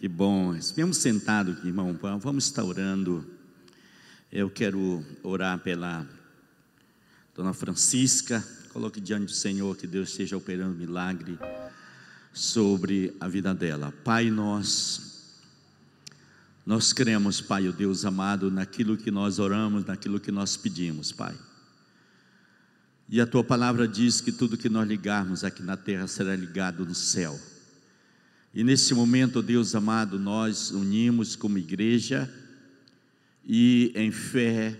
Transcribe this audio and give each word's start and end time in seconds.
Que 0.00 0.08
bom. 0.08 0.56
Estivemos 0.56 0.96
sentados 0.96 1.58
aqui, 1.58 1.68
irmão. 1.68 1.94
Vamos 2.18 2.46
estar 2.46 2.64
orando. 2.64 3.22
Eu 4.32 4.48
quero 4.48 5.04
orar 5.22 5.58
pela 5.58 6.08
Dona 7.34 7.52
Francisca. 7.52 8.42
Coloque 8.72 8.98
diante 8.98 9.26
do 9.26 9.32
Senhor 9.32 9.76
que 9.76 9.86
Deus 9.86 10.08
esteja 10.08 10.38
operando 10.38 10.74
milagre 10.74 11.38
sobre 12.32 13.14
a 13.20 13.28
vida 13.28 13.54
dela. 13.54 13.92
Pai, 14.02 14.30
nós 14.30 15.36
nós 16.64 16.94
cremos, 16.94 17.42
Pai, 17.42 17.68
o 17.68 17.72
Deus 17.72 18.06
amado, 18.06 18.50
naquilo 18.50 18.96
que 18.96 19.10
nós 19.10 19.38
oramos, 19.38 19.84
naquilo 19.84 20.18
que 20.18 20.32
nós 20.32 20.56
pedimos, 20.56 21.12
Pai. 21.12 21.36
E 23.06 23.20
a 23.20 23.26
tua 23.26 23.44
palavra 23.44 23.86
diz 23.86 24.22
que 24.22 24.32
tudo 24.32 24.56
que 24.56 24.70
nós 24.70 24.88
ligarmos 24.88 25.44
aqui 25.44 25.62
na 25.62 25.76
terra 25.76 26.06
será 26.06 26.34
ligado 26.34 26.86
no 26.86 26.94
céu. 26.94 27.38
E 28.52 28.64
nesse 28.64 28.92
momento, 28.94 29.42
Deus 29.42 29.74
amado, 29.76 30.18
nós 30.18 30.72
unimos 30.72 31.36
como 31.36 31.56
igreja 31.56 32.28
e 33.46 33.92
em 33.94 34.10
fé, 34.10 34.76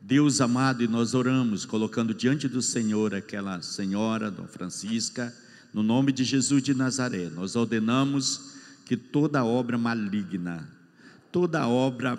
Deus 0.00 0.40
amado, 0.40 0.82
e 0.82 0.88
nós 0.88 1.14
oramos, 1.14 1.64
colocando 1.64 2.12
diante 2.12 2.48
do 2.48 2.60
Senhor 2.60 3.14
aquela 3.14 3.62
senhora, 3.62 4.30
Dona 4.30 4.48
Francisca, 4.48 5.34
no 5.72 5.82
nome 5.82 6.10
de 6.10 6.24
Jesus 6.24 6.62
de 6.62 6.74
Nazaré, 6.74 7.30
nós 7.30 7.54
ordenamos 7.54 8.54
que 8.84 8.96
toda 8.96 9.44
obra 9.44 9.78
maligna, 9.78 10.68
toda 11.30 11.68
obra 11.68 12.16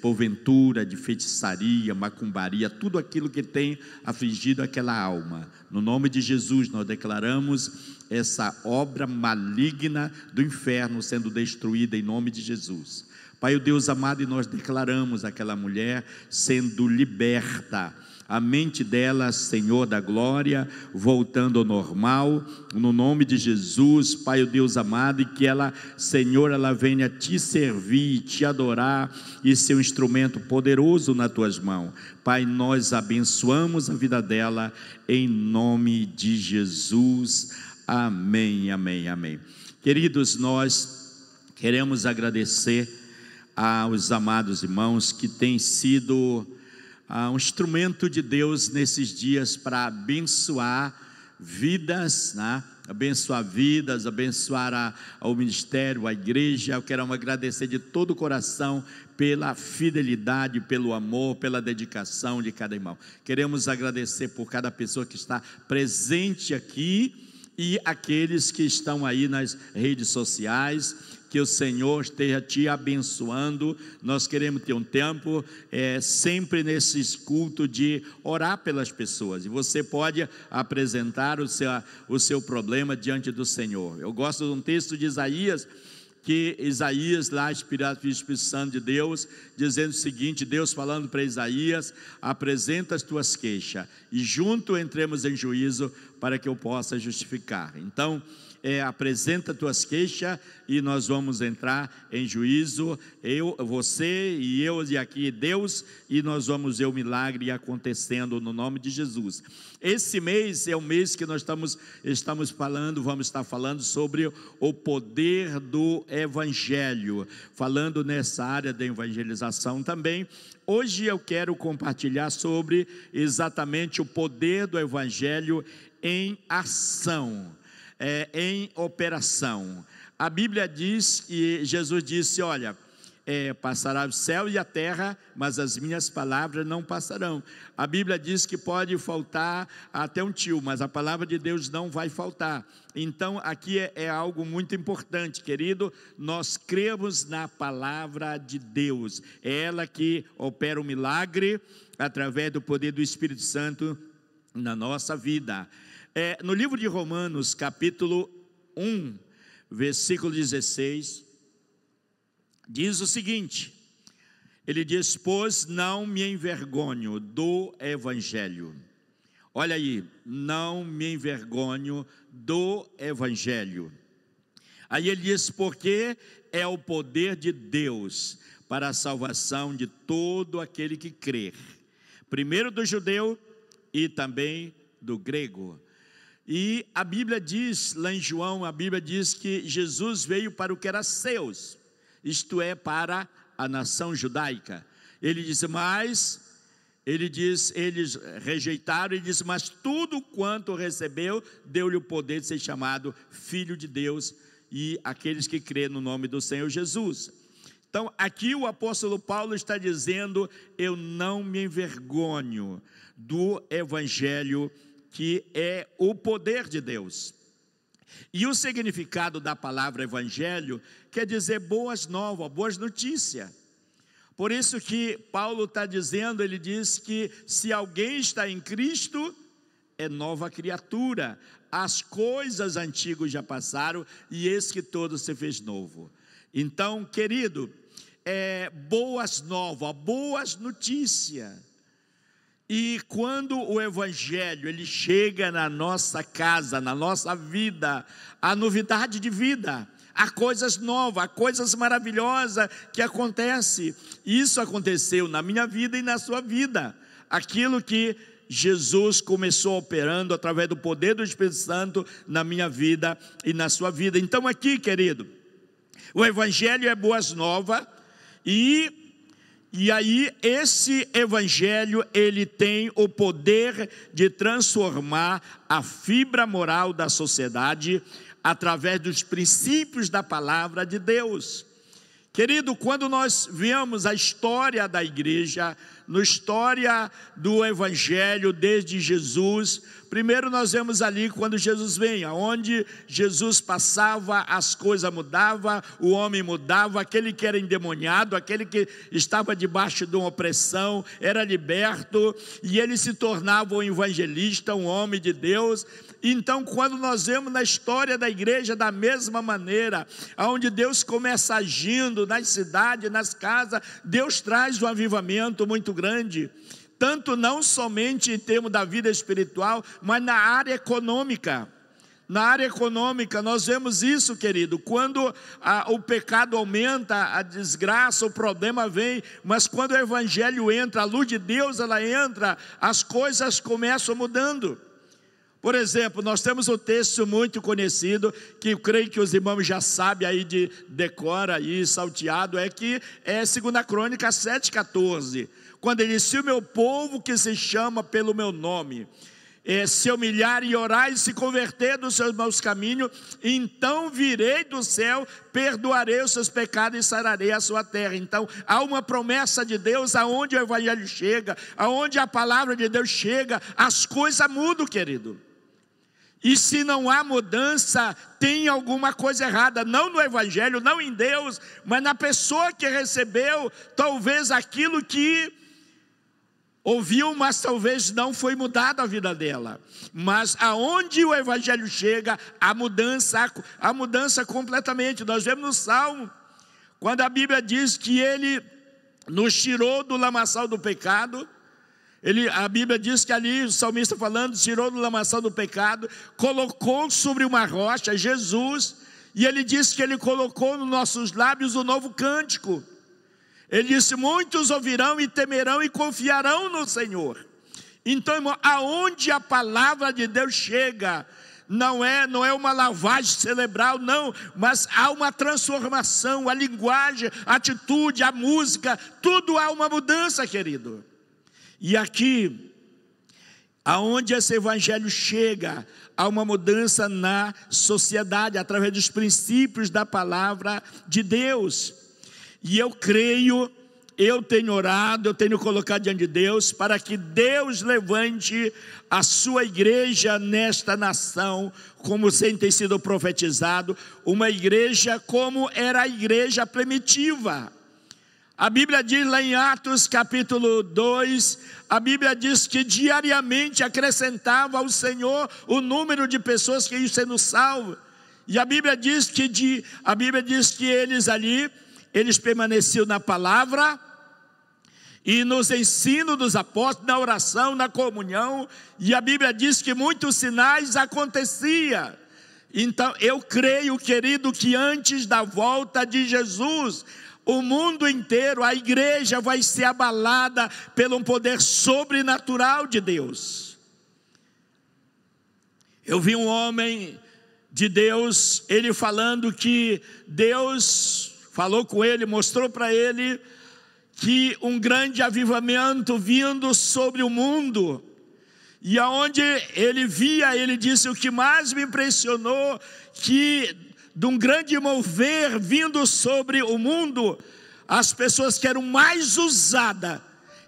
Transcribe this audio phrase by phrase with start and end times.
[0.00, 5.48] porventura de feitiçaria, macumbaria, tudo aquilo que tem afligido aquela alma.
[5.70, 12.30] No nome de Jesus, nós declaramos essa obra maligna do inferno sendo destruída em nome
[12.30, 13.06] de Jesus.
[13.40, 17.94] Pai, o Deus amado, e nós declaramos aquela mulher sendo liberta
[18.28, 24.46] a mente dela, Senhor da glória, voltando ao normal, no nome de Jesus, Pai, o
[24.46, 29.80] Deus amado, e que ela, Senhor, ela venha te servir, te adorar e ser um
[29.80, 31.92] instrumento poderoso nas tuas mãos.
[32.22, 34.72] Pai, nós abençoamos a vida dela
[35.06, 37.73] em nome de Jesus.
[37.86, 39.38] Amém, amém, amém.
[39.82, 42.88] Queridos, nós queremos agradecer
[43.54, 46.46] aos amados irmãos que têm sido
[47.06, 50.98] ah, um instrumento de Deus nesses dias para abençoar
[51.38, 52.64] vidas, né?
[52.88, 56.76] abençoar vidas, abençoar a, ao ministério, a igreja.
[56.76, 58.82] Eu quero agradecer de todo o coração
[59.14, 62.96] pela fidelidade, pelo amor, pela dedicação de cada irmão.
[63.26, 67.24] Queremos agradecer por cada pessoa que está presente aqui
[67.56, 70.96] e aqueles que estão aí nas redes sociais
[71.34, 73.76] que o Senhor esteja te abençoando.
[74.00, 79.44] Nós queremos ter um tempo é, sempre nesse culto de orar pelas pessoas.
[79.44, 81.70] E você pode apresentar o seu,
[82.08, 83.98] o seu problema diante do Senhor.
[83.98, 85.66] Eu gosto de um texto de Isaías
[86.24, 91.22] que Isaías, lá inspirado pelo Espírito Santo de Deus, dizendo o seguinte: Deus falando para
[91.22, 95.92] Isaías, apresenta as tuas queixas, e junto entremos em juízo
[96.24, 97.74] para que eu possa justificar.
[97.76, 98.22] Então,
[98.62, 104.96] é, apresenta tuas queixas e nós vamos entrar em juízo, eu, você e eu e
[104.96, 109.42] aqui Deus, e nós vamos ver o milagre acontecendo no nome de Jesus.
[109.82, 114.72] Esse mês é o mês que nós estamos, estamos falando, vamos estar falando sobre o
[114.72, 120.26] poder do Evangelho, falando nessa área da evangelização também.
[120.66, 125.62] Hoje eu quero compartilhar sobre exatamente o poder do Evangelho
[126.04, 127.56] em ação
[127.98, 129.84] é, em operação.
[130.18, 132.76] A Bíblia diz que Jesus disse: Olha,
[133.26, 137.42] é, passará o céu e a terra, mas as minhas palavras não passarão.
[137.76, 141.90] A Bíblia diz que pode faltar até um tio, mas a palavra de Deus não
[141.90, 142.66] vai faltar.
[142.94, 145.92] Então, aqui é, é algo muito importante, querido.
[146.18, 151.60] Nós cremos na palavra de Deus, é ela que opera o milagre
[151.98, 153.98] através do poder do Espírito Santo
[154.54, 155.66] na nossa vida.
[156.16, 158.30] É, no livro de Romanos, capítulo
[158.76, 159.18] 1,
[159.68, 161.24] versículo 16,
[162.68, 163.74] diz o seguinte:
[164.64, 168.76] ele diz: Pois não me envergonho do evangelho.
[169.52, 173.90] Olha aí, não me envergonho do evangelho.
[174.88, 176.16] Aí ele diz: Porque
[176.52, 178.38] é o poder de Deus
[178.68, 181.54] para a salvação de todo aquele que crer,
[182.30, 183.36] primeiro do judeu
[183.92, 185.82] e também do grego.
[186.46, 190.76] E a Bíblia diz, lá em João, a Bíblia diz que Jesus veio para o
[190.76, 191.78] que era seus,
[192.22, 194.84] isto é, para a nação judaica.
[195.22, 196.40] Ele disse, mas,
[197.06, 202.58] ele diz, eles rejeitaram, ele disse, mas tudo quanto recebeu, deu-lhe o poder de ser
[202.58, 204.34] chamado Filho de Deus
[204.70, 207.32] e aqueles que crêem no nome do Senhor Jesus.
[207.88, 212.82] Então, aqui o apóstolo Paulo está dizendo: Eu não me envergonho
[213.16, 214.68] do evangelho
[215.14, 217.32] que é o poder de Deus.
[218.32, 223.48] E o significado da palavra evangelho quer dizer boas novas, boas notícias.
[224.36, 229.32] Por isso que Paulo está dizendo, ele diz que se alguém está em Cristo,
[229.96, 231.38] é nova criatura.
[231.70, 236.10] As coisas antigas já passaram e eis que todo se fez novo.
[236.52, 237.72] Então, querido,
[238.24, 241.73] é, boas novas, boas notícias.
[242.68, 248.06] E quando o evangelho ele chega na nossa casa, na nossa vida,
[248.40, 253.92] a novidade de vida, Há coisas novas, há coisas maravilhosas que acontecem.
[254.24, 256.96] Isso aconteceu na minha vida e na sua vida.
[257.28, 258.16] Aquilo que
[258.48, 263.90] Jesus começou operando através do poder do Espírito Santo na minha vida e na sua
[263.90, 264.16] vida.
[264.16, 265.26] Então, aqui, querido,
[266.14, 267.84] o Evangelho é boas novas
[268.46, 269.03] e
[269.76, 278.00] e aí esse evangelho ele tem o poder de transformar a fibra moral da sociedade
[278.42, 281.66] através dos princípios da palavra de Deus.
[282.32, 285.76] Querido, quando nós vemos a história da igreja,
[286.06, 293.60] na história do Evangelho desde Jesus, primeiro nós vemos ali quando Jesus vem, aonde Jesus
[293.60, 300.06] passava, as coisas mudavam, o homem mudava, aquele que era endemoniado, aquele que estava debaixo
[300.06, 305.86] de uma opressão, era liberto, e ele se tornava um evangelista, um homem de Deus,
[306.26, 310.06] então, quando nós vemos na história da igreja da mesma maneira,
[310.38, 316.50] onde Deus começa agindo nas cidades, nas casas, Deus traz um avivamento muito grande
[316.98, 321.68] tanto não somente em termos da vida espiritual, mas na área econômica.
[322.26, 328.30] Na área econômica, nós vemos isso, querido, quando a, o pecado aumenta, a desgraça, o
[328.30, 333.60] problema vem, mas quando o evangelho entra, a luz de Deus ela entra, as coisas
[333.60, 334.80] começam mudando.
[335.60, 339.80] Por exemplo, nós temos um texto muito conhecido, que eu creio que os irmãos já
[339.80, 345.48] sabem aí de decora aí, salteado, é que é 2 Crônica 7,14.
[345.84, 349.06] Quando ele diz, se o meu povo que se chama pelo meu nome,
[349.62, 353.10] é, se humilhar e orar e se converter dos seus maus caminhos,
[353.42, 358.16] então virei do céu, perdoarei os seus pecados e sararei a sua terra.
[358.16, 363.10] Então, há uma promessa de Deus aonde o evangelho chega, aonde a palavra de Deus
[363.10, 365.38] chega, as coisas mudam, querido.
[366.42, 371.58] E se não há mudança, tem alguma coisa errada, não no Evangelho, não em Deus,
[371.86, 375.63] mas na pessoa que recebeu, talvez aquilo que
[376.84, 379.80] ouviu, mas talvez não foi mudado a vida dela.
[380.12, 383.50] Mas aonde o Evangelho chega, a mudança,
[383.80, 385.24] a mudança completamente.
[385.24, 386.30] Nós vemos no Salmo,
[387.00, 388.62] quando a Bíblia diz que Ele
[389.26, 391.48] nos tirou do lamaçal do pecado,
[392.22, 396.08] ele, a Bíblia diz que ali o salmista falando, tirou do lamaçal do pecado,
[396.38, 398.96] colocou sobre uma rocha Jesus,
[399.34, 402.82] e ele disse que ele colocou nos nossos lábios o novo cântico.
[403.74, 407.44] Ele disse: Muitos ouvirão e temerão e confiarão no Senhor.
[408.06, 411.26] Então, irmão, aonde a palavra de Deus chega,
[411.68, 417.56] não é, não é uma lavagem cerebral, não, mas há uma transformação, a linguagem, a
[417.56, 421.04] atitude, a música, tudo há uma mudança, querido.
[421.80, 422.72] E aqui,
[423.84, 425.84] aonde esse evangelho chega,
[426.16, 432.03] há uma mudança na sociedade através dos princípios da palavra de Deus.
[432.64, 433.70] E eu creio,
[434.18, 438.72] eu tenho orado, eu tenho colocado diante de Deus para que Deus levante
[439.08, 446.08] a sua igreja nesta nação, como sempre tem sido profetizado, uma igreja como era a
[446.08, 447.70] igreja primitiva
[448.56, 451.58] a Bíblia diz lá em Atos capítulo 2,
[451.90, 457.36] a Bíblia diz que diariamente acrescentava ao Senhor o número de pessoas que iam sendo
[457.36, 457.98] salvas.
[458.46, 461.68] E a Bíblia diz que de, a Bíblia diz que eles ali,
[462.14, 463.98] eles permaneciam na palavra
[465.24, 468.68] e nos ensinos dos apóstolos, na oração, na comunhão,
[468.98, 472.12] e a Bíblia diz que muitos sinais aconteciam.
[472.72, 477.04] Então, eu creio, querido, que antes da volta de Jesus,
[477.44, 483.78] o mundo inteiro, a igreja vai ser abalada pelo poder sobrenatural de Deus.
[486.04, 487.18] Eu vi um homem
[487.72, 493.40] de Deus, ele falando que Deus falou com ele, mostrou para ele
[494.16, 498.02] que um grande avivamento vindo sobre o mundo.
[498.82, 499.40] E aonde
[499.72, 502.80] ele via, ele disse: o que mais me impressionou
[503.14, 503.74] que
[504.16, 507.38] de um grande mover vindo sobre o mundo,
[507.86, 510.20] as pessoas que eram mais usadas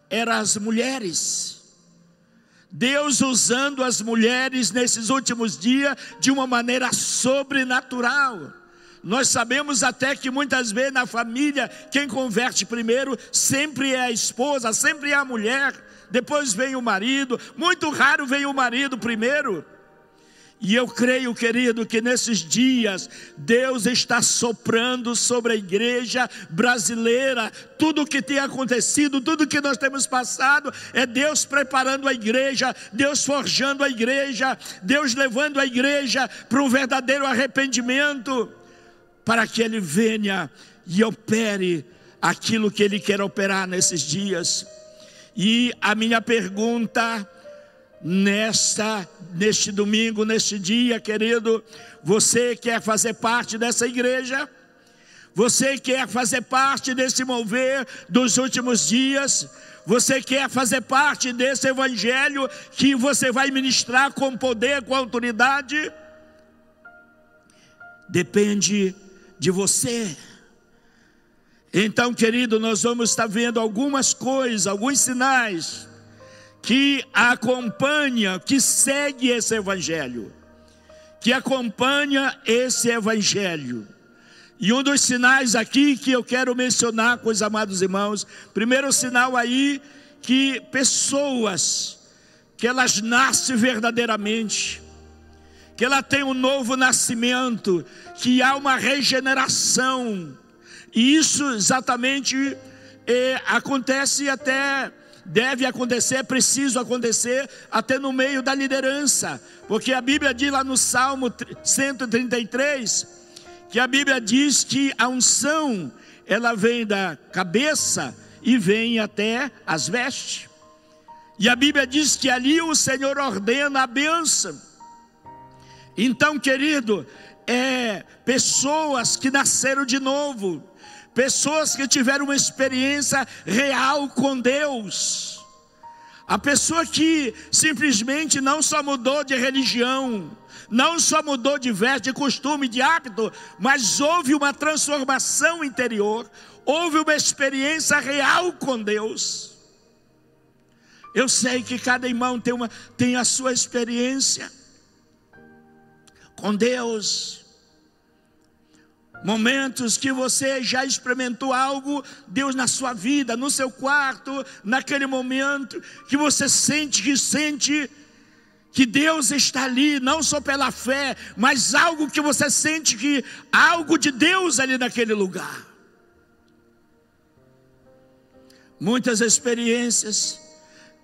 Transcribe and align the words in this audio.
eram 0.09 0.35
as 0.35 0.57
mulheres. 0.57 1.62
Deus 2.71 3.21
usando 3.23 3.83
as 3.83 4.00
mulheres 4.00 4.71
nesses 4.71 5.11
últimos 5.11 5.59
dias 5.59 5.97
de 6.21 6.31
uma 6.31 6.47
maneira 6.47 6.93
sobrenatural. 6.93 8.52
Nós 9.06 9.28
sabemos 9.28 9.84
até 9.84 10.16
que 10.16 10.32
muitas 10.32 10.72
vezes 10.72 10.92
na 10.92 11.06
família, 11.06 11.68
quem 11.92 12.08
converte 12.08 12.66
primeiro 12.66 13.16
sempre 13.30 13.94
é 13.94 14.00
a 14.00 14.10
esposa, 14.10 14.72
sempre 14.72 15.12
é 15.12 15.14
a 15.14 15.25
mulher, 15.25 15.72
depois 16.10 16.52
vem 16.52 16.75
o 16.75 16.82
marido, 16.82 17.38
muito 17.56 17.88
raro 17.90 18.26
vem 18.26 18.46
o 18.46 18.52
marido 18.52 18.98
primeiro. 18.98 19.64
E 20.60 20.75
eu 20.75 20.88
creio, 20.88 21.32
querido, 21.36 21.86
que 21.86 22.00
nesses 22.00 22.38
dias 22.38 23.08
Deus 23.36 23.86
está 23.86 24.20
soprando 24.20 25.14
sobre 25.14 25.52
a 25.52 25.56
igreja 25.56 26.28
brasileira. 26.50 27.52
Tudo 27.78 28.02
o 28.02 28.06
que 28.06 28.20
tem 28.20 28.40
acontecido, 28.40 29.20
tudo 29.20 29.46
que 29.46 29.60
nós 29.60 29.78
temos 29.78 30.08
passado, 30.08 30.75
é 30.92 31.06
Deus 31.06 31.44
preparando 31.44 32.08
a 32.08 32.12
igreja, 32.12 32.75
Deus 32.92 33.25
forjando 33.25 33.84
a 33.84 33.88
igreja, 33.88 34.58
Deus 34.82 35.14
levando 35.14 35.60
a 35.60 35.66
igreja 35.66 36.28
para 36.48 36.60
um 36.60 36.68
verdadeiro 36.68 37.25
arrependimento. 37.25 38.52
Para 39.26 39.45
que 39.45 39.61
Ele 39.61 39.80
venha 39.80 40.49
e 40.87 41.02
opere 41.02 41.85
aquilo 42.23 42.71
que 42.71 42.85
Ele 42.85 43.00
quer 43.00 43.21
operar 43.21 43.66
nesses 43.66 44.00
dias. 44.02 44.64
E 45.37 45.73
a 45.80 45.97
minha 45.97 46.23
pergunta 46.23 47.28
nesta, 48.00 49.06
neste 49.35 49.73
domingo, 49.73 50.25
neste 50.25 50.61
dia, 50.61 51.00
querido, 51.00 51.62
você 52.04 52.54
quer 52.54 52.80
fazer 52.80 53.14
parte 53.14 53.59
dessa 53.59 53.85
igreja? 53.85 54.49
Você 55.35 55.76
quer 55.76 56.06
fazer 56.06 56.42
parte 56.42 56.95
desse 56.95 57.25
mover 57.25 57.85
dos 58.09 58.38
últimos 58.38 58.87
dias? 58.87 59.49
Você 59.85 60.23
quer 60.23 60.49
fazer 60.49 60.83
parte 60.83 61.33
desse 61.33 61.66
evangelho 61.68 62.49
que 62.71 62.95
você 62.95 63.33
vai 63.33 63.50
ministrar 63.50 64.12
com 64.12 64.37
poder, 64.37 64.83
com 64.85 64.95
autoridade? 64.95 65.92
Depende 68.09 68.95
de 69.38 69.50
você. 69.50 70.16
Então, 71.73 72.14
querido, 72.14 72.59
nós 72.59 72.83
vamos 72.83 73.11
estar 73.11 73.26
vendo 73.26 73.61
algumas 73.61 74.14
coisas, 74.14 74.66
alguns 74.66 75.00
sinais 75.00 75.87
que 76.62 77.05
acompanha, 77.12 78.40
que 78.40 78.61
segue 78.61 79.28
esse 79.28 79.55
evangelho, 79.55 80.33
que 81.21 81.33
acompanha 81.33 82.37
esse 82.45 82.88
evangelho. 82.88 83.87
E 84.59 84.73
um 84.73 84.83
dos 84.83 85.02
sinais 85.02 85.55
aqui 85.55 85.97
que 85.97 86.11
eu 86.11 86.25
quero 86.25 86.57
mencionar 86.57 87.19
com 87.19 87.28
os 87.28 87.43
amados 87.43 87.83
irmãos, 87.83 88.26
primeiro 88.55 88.93
sinal 88.93 89.37
aí 89.37 89.81
que 90.23 90.61
pessoas 90.73 91.99
que 92.57 92.66
elas 92.66 93.02
nascem 93.02 93.55
verdadeiramente, 93.55 94.83
que 95.76 95.85
ela 95.85 96.02
tem 96.02 96.23
um 96.23 96.35
novo 96.35 96.76
nascimento, 96.76 97.85
que 98.16 98.40
há 98.42 98.56
uma 98.56 98.76
regeneração. 98.76 100.37
E 100.95 101.16
isso 101.16 101.45
exatamente 101.50 102.56
é, 103.06 103.40
acontece 103.47 104.28
até 104.28 104.92
deve 105.28 105.66
acontecer, 105.66 106.16
é 106.16 106.23
preciso 106.23 106.78
acontecer 106.78 107.50
até 107.71 107.99
no 107.99 108.12
meio 108.12 108.42
da 108.42 108.54
liderança, 108.54 109.42
porque 109.66 109.92
a 109.92 110.00
Bíblia 110.00 110.33
diz 110.33 110.52
lá 110.52 110.62
no 110.62 110.76
Salmo 110.76 111.33
133 111.64 113.16
que 113.68 113.80
a 113.80 113.87
Bíblia 113.87 114.21
diz 114.21 114.62
que 114.62 114.92
a 114.97 115.09
unção 115.09 115.92
ela 116.26 116.54
vem 116.54 116.87
da 116.87 117.18
cabeça 117.33 118.14
e 118.42 118.56
vem 118.56 119.00
até 119.00 119.50
as 119.66 119.88
vestes. 119.88 120.49
E 121.38 121.49
a 121.49 121.56
Bíblia 121.56 121.87
diz 121.87 122.16
que 122.16 122.30
ali 122.30 122.62
o 122.62 122.75
Senhor 122.75 123.18
ordena 123.18 123.83
a 123.83 123.87
bênção. 123.87 124.59
Então, 125.96 126.38
querido, 126.38 127.06
é 127.46 128.04
pessoas 128.24 129.16
que 129.16 129.30
nasceram 129.30 129.86
de 129.86 129.98
novo, 129.98 130.62
pessoas 131.14 131.74
que 131.74 131.88
tiveram 131.88 132.26
uma 132.26 132.36
experiência 132.36 133.26
real 133.46 134.08
com 134.08 134.38
Deus. 134.38 135.40
A 136.26 136.38
pessoa 136.38 136.84
que 136.84 137.32
simplesmente 137.52 138.40
não 138.40 138.60
só 138.60 138.82
mudou 138.82 139.22
de 139.24 139.34
religião, 139.36 140.36
não 140.68 140.98
só 140.98 141.22
mudou 141.22 141.56
de 141.58 141.70
veste, 141.70 142.04
de 142.04 142.12
costume, 142.12 142.68
de 142.68 142.82
hábito, 142.82 143.32
mas 143.58 144.00
houve 144.00 144.34
uma 144.34 144.52
transformação 144.52 145.62
interior, 145.62 146.28
houve 146.64 146.98
uma 146.98 147.14
experiência 147.14 147.98
real 148.00 148.52
com 148.52 148.82
Deus. 148.82 149.54
Eu 151.14 151.28
sei 151.28 151.62
que 151.62 151.78
cada 151.78 152.08
irmão 152.08 152.38
tem, 152.38 152.52
uma, 152.52 152.68
tem 152.96 153.16
a 153.16 153.24
sua 153.24 153.52
experiência 153.52 154.52
com 156.37 156.55
Deus. 156.55 157.45
Momentos 159.25 159.97
que 159.97 160.12
você 160.12 160.62
já 160.62 160.85
experimentou 160.85 161.52
algo, 161.52 162.05
Deus 162.28 162.55
na 162.55 162.69
sua 162.69 162.93
vida, 162.93 163.37
no 163.37 163.50
seu 163.50 163.71
quarto, 163.71 164.45
naquele 164.62 165.07
momento 165.07 165.83
que 166.09 166.16
você 166.16 166.49
sente 166.49 167.02
que 167.02 167.16
sente 167.16 167.90
que 168.73 168.85
Deus 168.85 169.31
está 169.31 169.64
ali, 169.64 169.99
não 169.99 170.23
só 170.23 170.38
pela 170.38 170.71
fé, 170.71 171.16
mas 171.35 171.75
algo 171.75 172.11
que 172.11 172.21
você 172.21 172.50
sente 172.50 172.95
que 172.97 173.25
algo 173.50 173.97
de 173.97 174.11
Deus 174.11 174.61
ali 174.61 174.76
naquele 174.76 175.14
lugar. 175.14 175.66
Muitas 178.78 179.23
experiências 179.23 180.38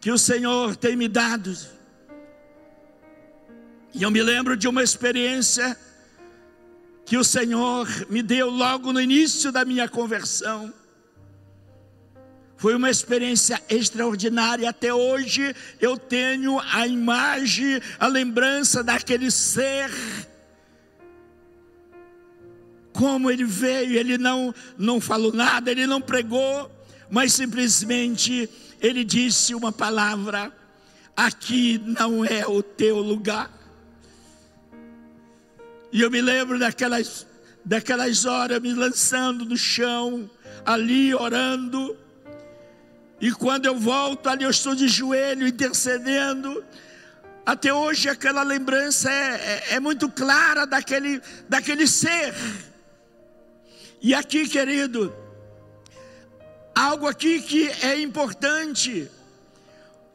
que 0.02 0.10
o 0.10 0.18
Senhor 0.18 0.76
tem 0.76 0.94
me 0.94 1.08
dado. 1.08 1.56
E 3.94 4.02
eu 4.02 4.10
me 4.10 4.22
lembro 4.22 4.56
de 4.56 4.66
uma 4.66 4.82
experiência 4.82 5.76
que 7.04 7.16
o 7.18 7.24
Senhor 7.24 7.86
me 8.08 8.22
deu 8.22 8.48
logo 8.48 8.92
no 8.92 9.00
início 9.00 9.52
da 9.52 9.64
minha 9.64 9.88
conversão. 9.88 10.72
Foi 12.56 12.74
uma 12.74 12.88
experiência 12.88 13.60
extraordinária. 13.68 14.70
Até 14.70 14.94
hoje 14.94 15.54
eu 15.80 15.98
tenho 15.98 16.58
a 16.60 16.86
imagem, 16.86 17.80
a 17.98 18.06
lembrança 18.06 18.82
daquele 18.82 19.30
ser. 19.30 19.90
Como 22.92 23.30
ele 23.30 23.44
veio, 23.44 23.98
ele 23.98 24.16
não, 24.16 24.54
não 24.78 25.00
falou 25.00 25.32
nada, 25.32 25.70
ele 25.70 25.86
não 25.86 26.00
pregou, 26.00 26.70
mas 27.10 27.32
simplesmente 27.32 28.48
ele 28.80 29.02
disse 29.04 29.54
uma 29.54 29.72
palavra: 29.72 30.50
aqui 31.16 31.82
não 31.84 32.24
é 32.24 32.46
o 32.46 32.62
teu 32.62 32.98
lugar. 33.00 33.61
E 35.92 36.00
eu 36.00 36.10
me 36.10 36.20
lembro 36.20 36.58
daquelas, 36.58 37.26
daquelas 37.64 38.24
horas 38.24 38.60
me 38.60 38.72
lançando 38.72 39.44
no 39.44 39.56
chão, 39.56 40.28
ali 40.64 41.14
orando, 41.14 41.96
e 43.22 43.30
quando 43.30 43.66
eu 43.66 43.78
volto 43.78 44.28
ali, 44.28 44.42
eu 44.42 44.50
estou 44.50 44.74
de 44.74 44.88
joelho 44.88 45.46
intercedendo. 45.46 46.64
Até 47.46 47.72
hoje 47.72 48.08
aquela 48.08 48.42
lembrança 48.42 49.08
é, 49.12 49.34
é, 49.70 49.74
é 49.74 49.80
muito 49.80 50.08
clara 50.08 50.66
daquele, 50.66 51.22
daquele 51.48 51.86
ser. 51.86 52.34
E 54.00 54.12
aqui, 54.12 54.48
querido, 54.48 55.14
algo 56.74 57.06
aqui 57.06 57.40
que 57.40 57.68
é 57.80 58.00
importante. 58.00 59.08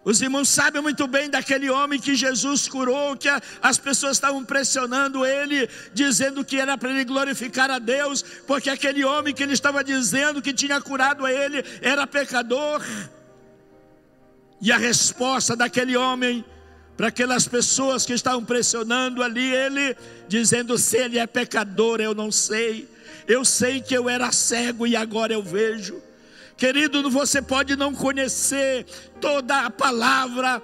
Os 0.07 0.21
irmãos 0.21 0.47
sabem 0.47 0.81
muito 0.81 1.05
bem 1.05 1.29
daquele 1.29 1.69
homem 1.69 1.99
que 1.99 2.15
Jesus 2.15 2.65
curou, 2.65 3.17
que 3.17 3.27
as 3.61 3.77
pessoas 3.77 4.15
estavam 4.15 4.41
pressionando 4.41 5.25
ele, 5.25 5.67
dizendo 5.93 6.45
que 6.45 6.57
era 6.57 6.77
para 6.77 6.91
ele 6.91 7.03
glorificar 7.03 7.69
a 7.69 7.77
Deus, 7.77 8.23
porque 8.47 8.69
aquele 8.69 9.03
homem 9.03 9.33
que 9.33 9.43
ele 9.43 9.51
estava 9.51 9.83
dizendo 9.83 10.41
que 10.41 10.53
tinha 10.53 10.79
curado 10.79 11.25
a 11.25 11.33
ele 11.33 11.61
era 11.81 12.07
pecador. 12.07 12.81
E 14.61 14.71
a 14.71 14.77
resposta 14.77 15.57
daquele 15.57 15.97
homem 15.97 16.45
para 16.95 17.07
aquelas 17.07 17.45
pessoas 17.45 18.05
que 18.05 18.13
estavam 18.13 18.45
pressionando 18.45 19.21
ali 19.21 19.53
ele, 19.53 19.93
dizendo: 20.29 20.77
se 20.77 20.95
ele 20.95 21.19
é 21.19 21.27
pecador, 21.27 21.99
eu 21.99 22.15
não 22.15 22.31
sei. 22.31 22.87
Eu 23.27 23.43
sei 23.43 23.81
que 23.81 23.93
eu 23.93 24.07
era 24.07 24.31
cego 24.31 24.87
e 24.87 24.95
agora 24.95 25.33
eu 25.33 25.43
vejo. 25.43 26.06
Querido, 26.57 27.07
você 27.11 27.39
pode 27.39 27.75
não 27.75 27.93
conhecer 27.93 28.83
toda 29.21 29.65
a 29.65 29.69
palavra, 29.69 30.61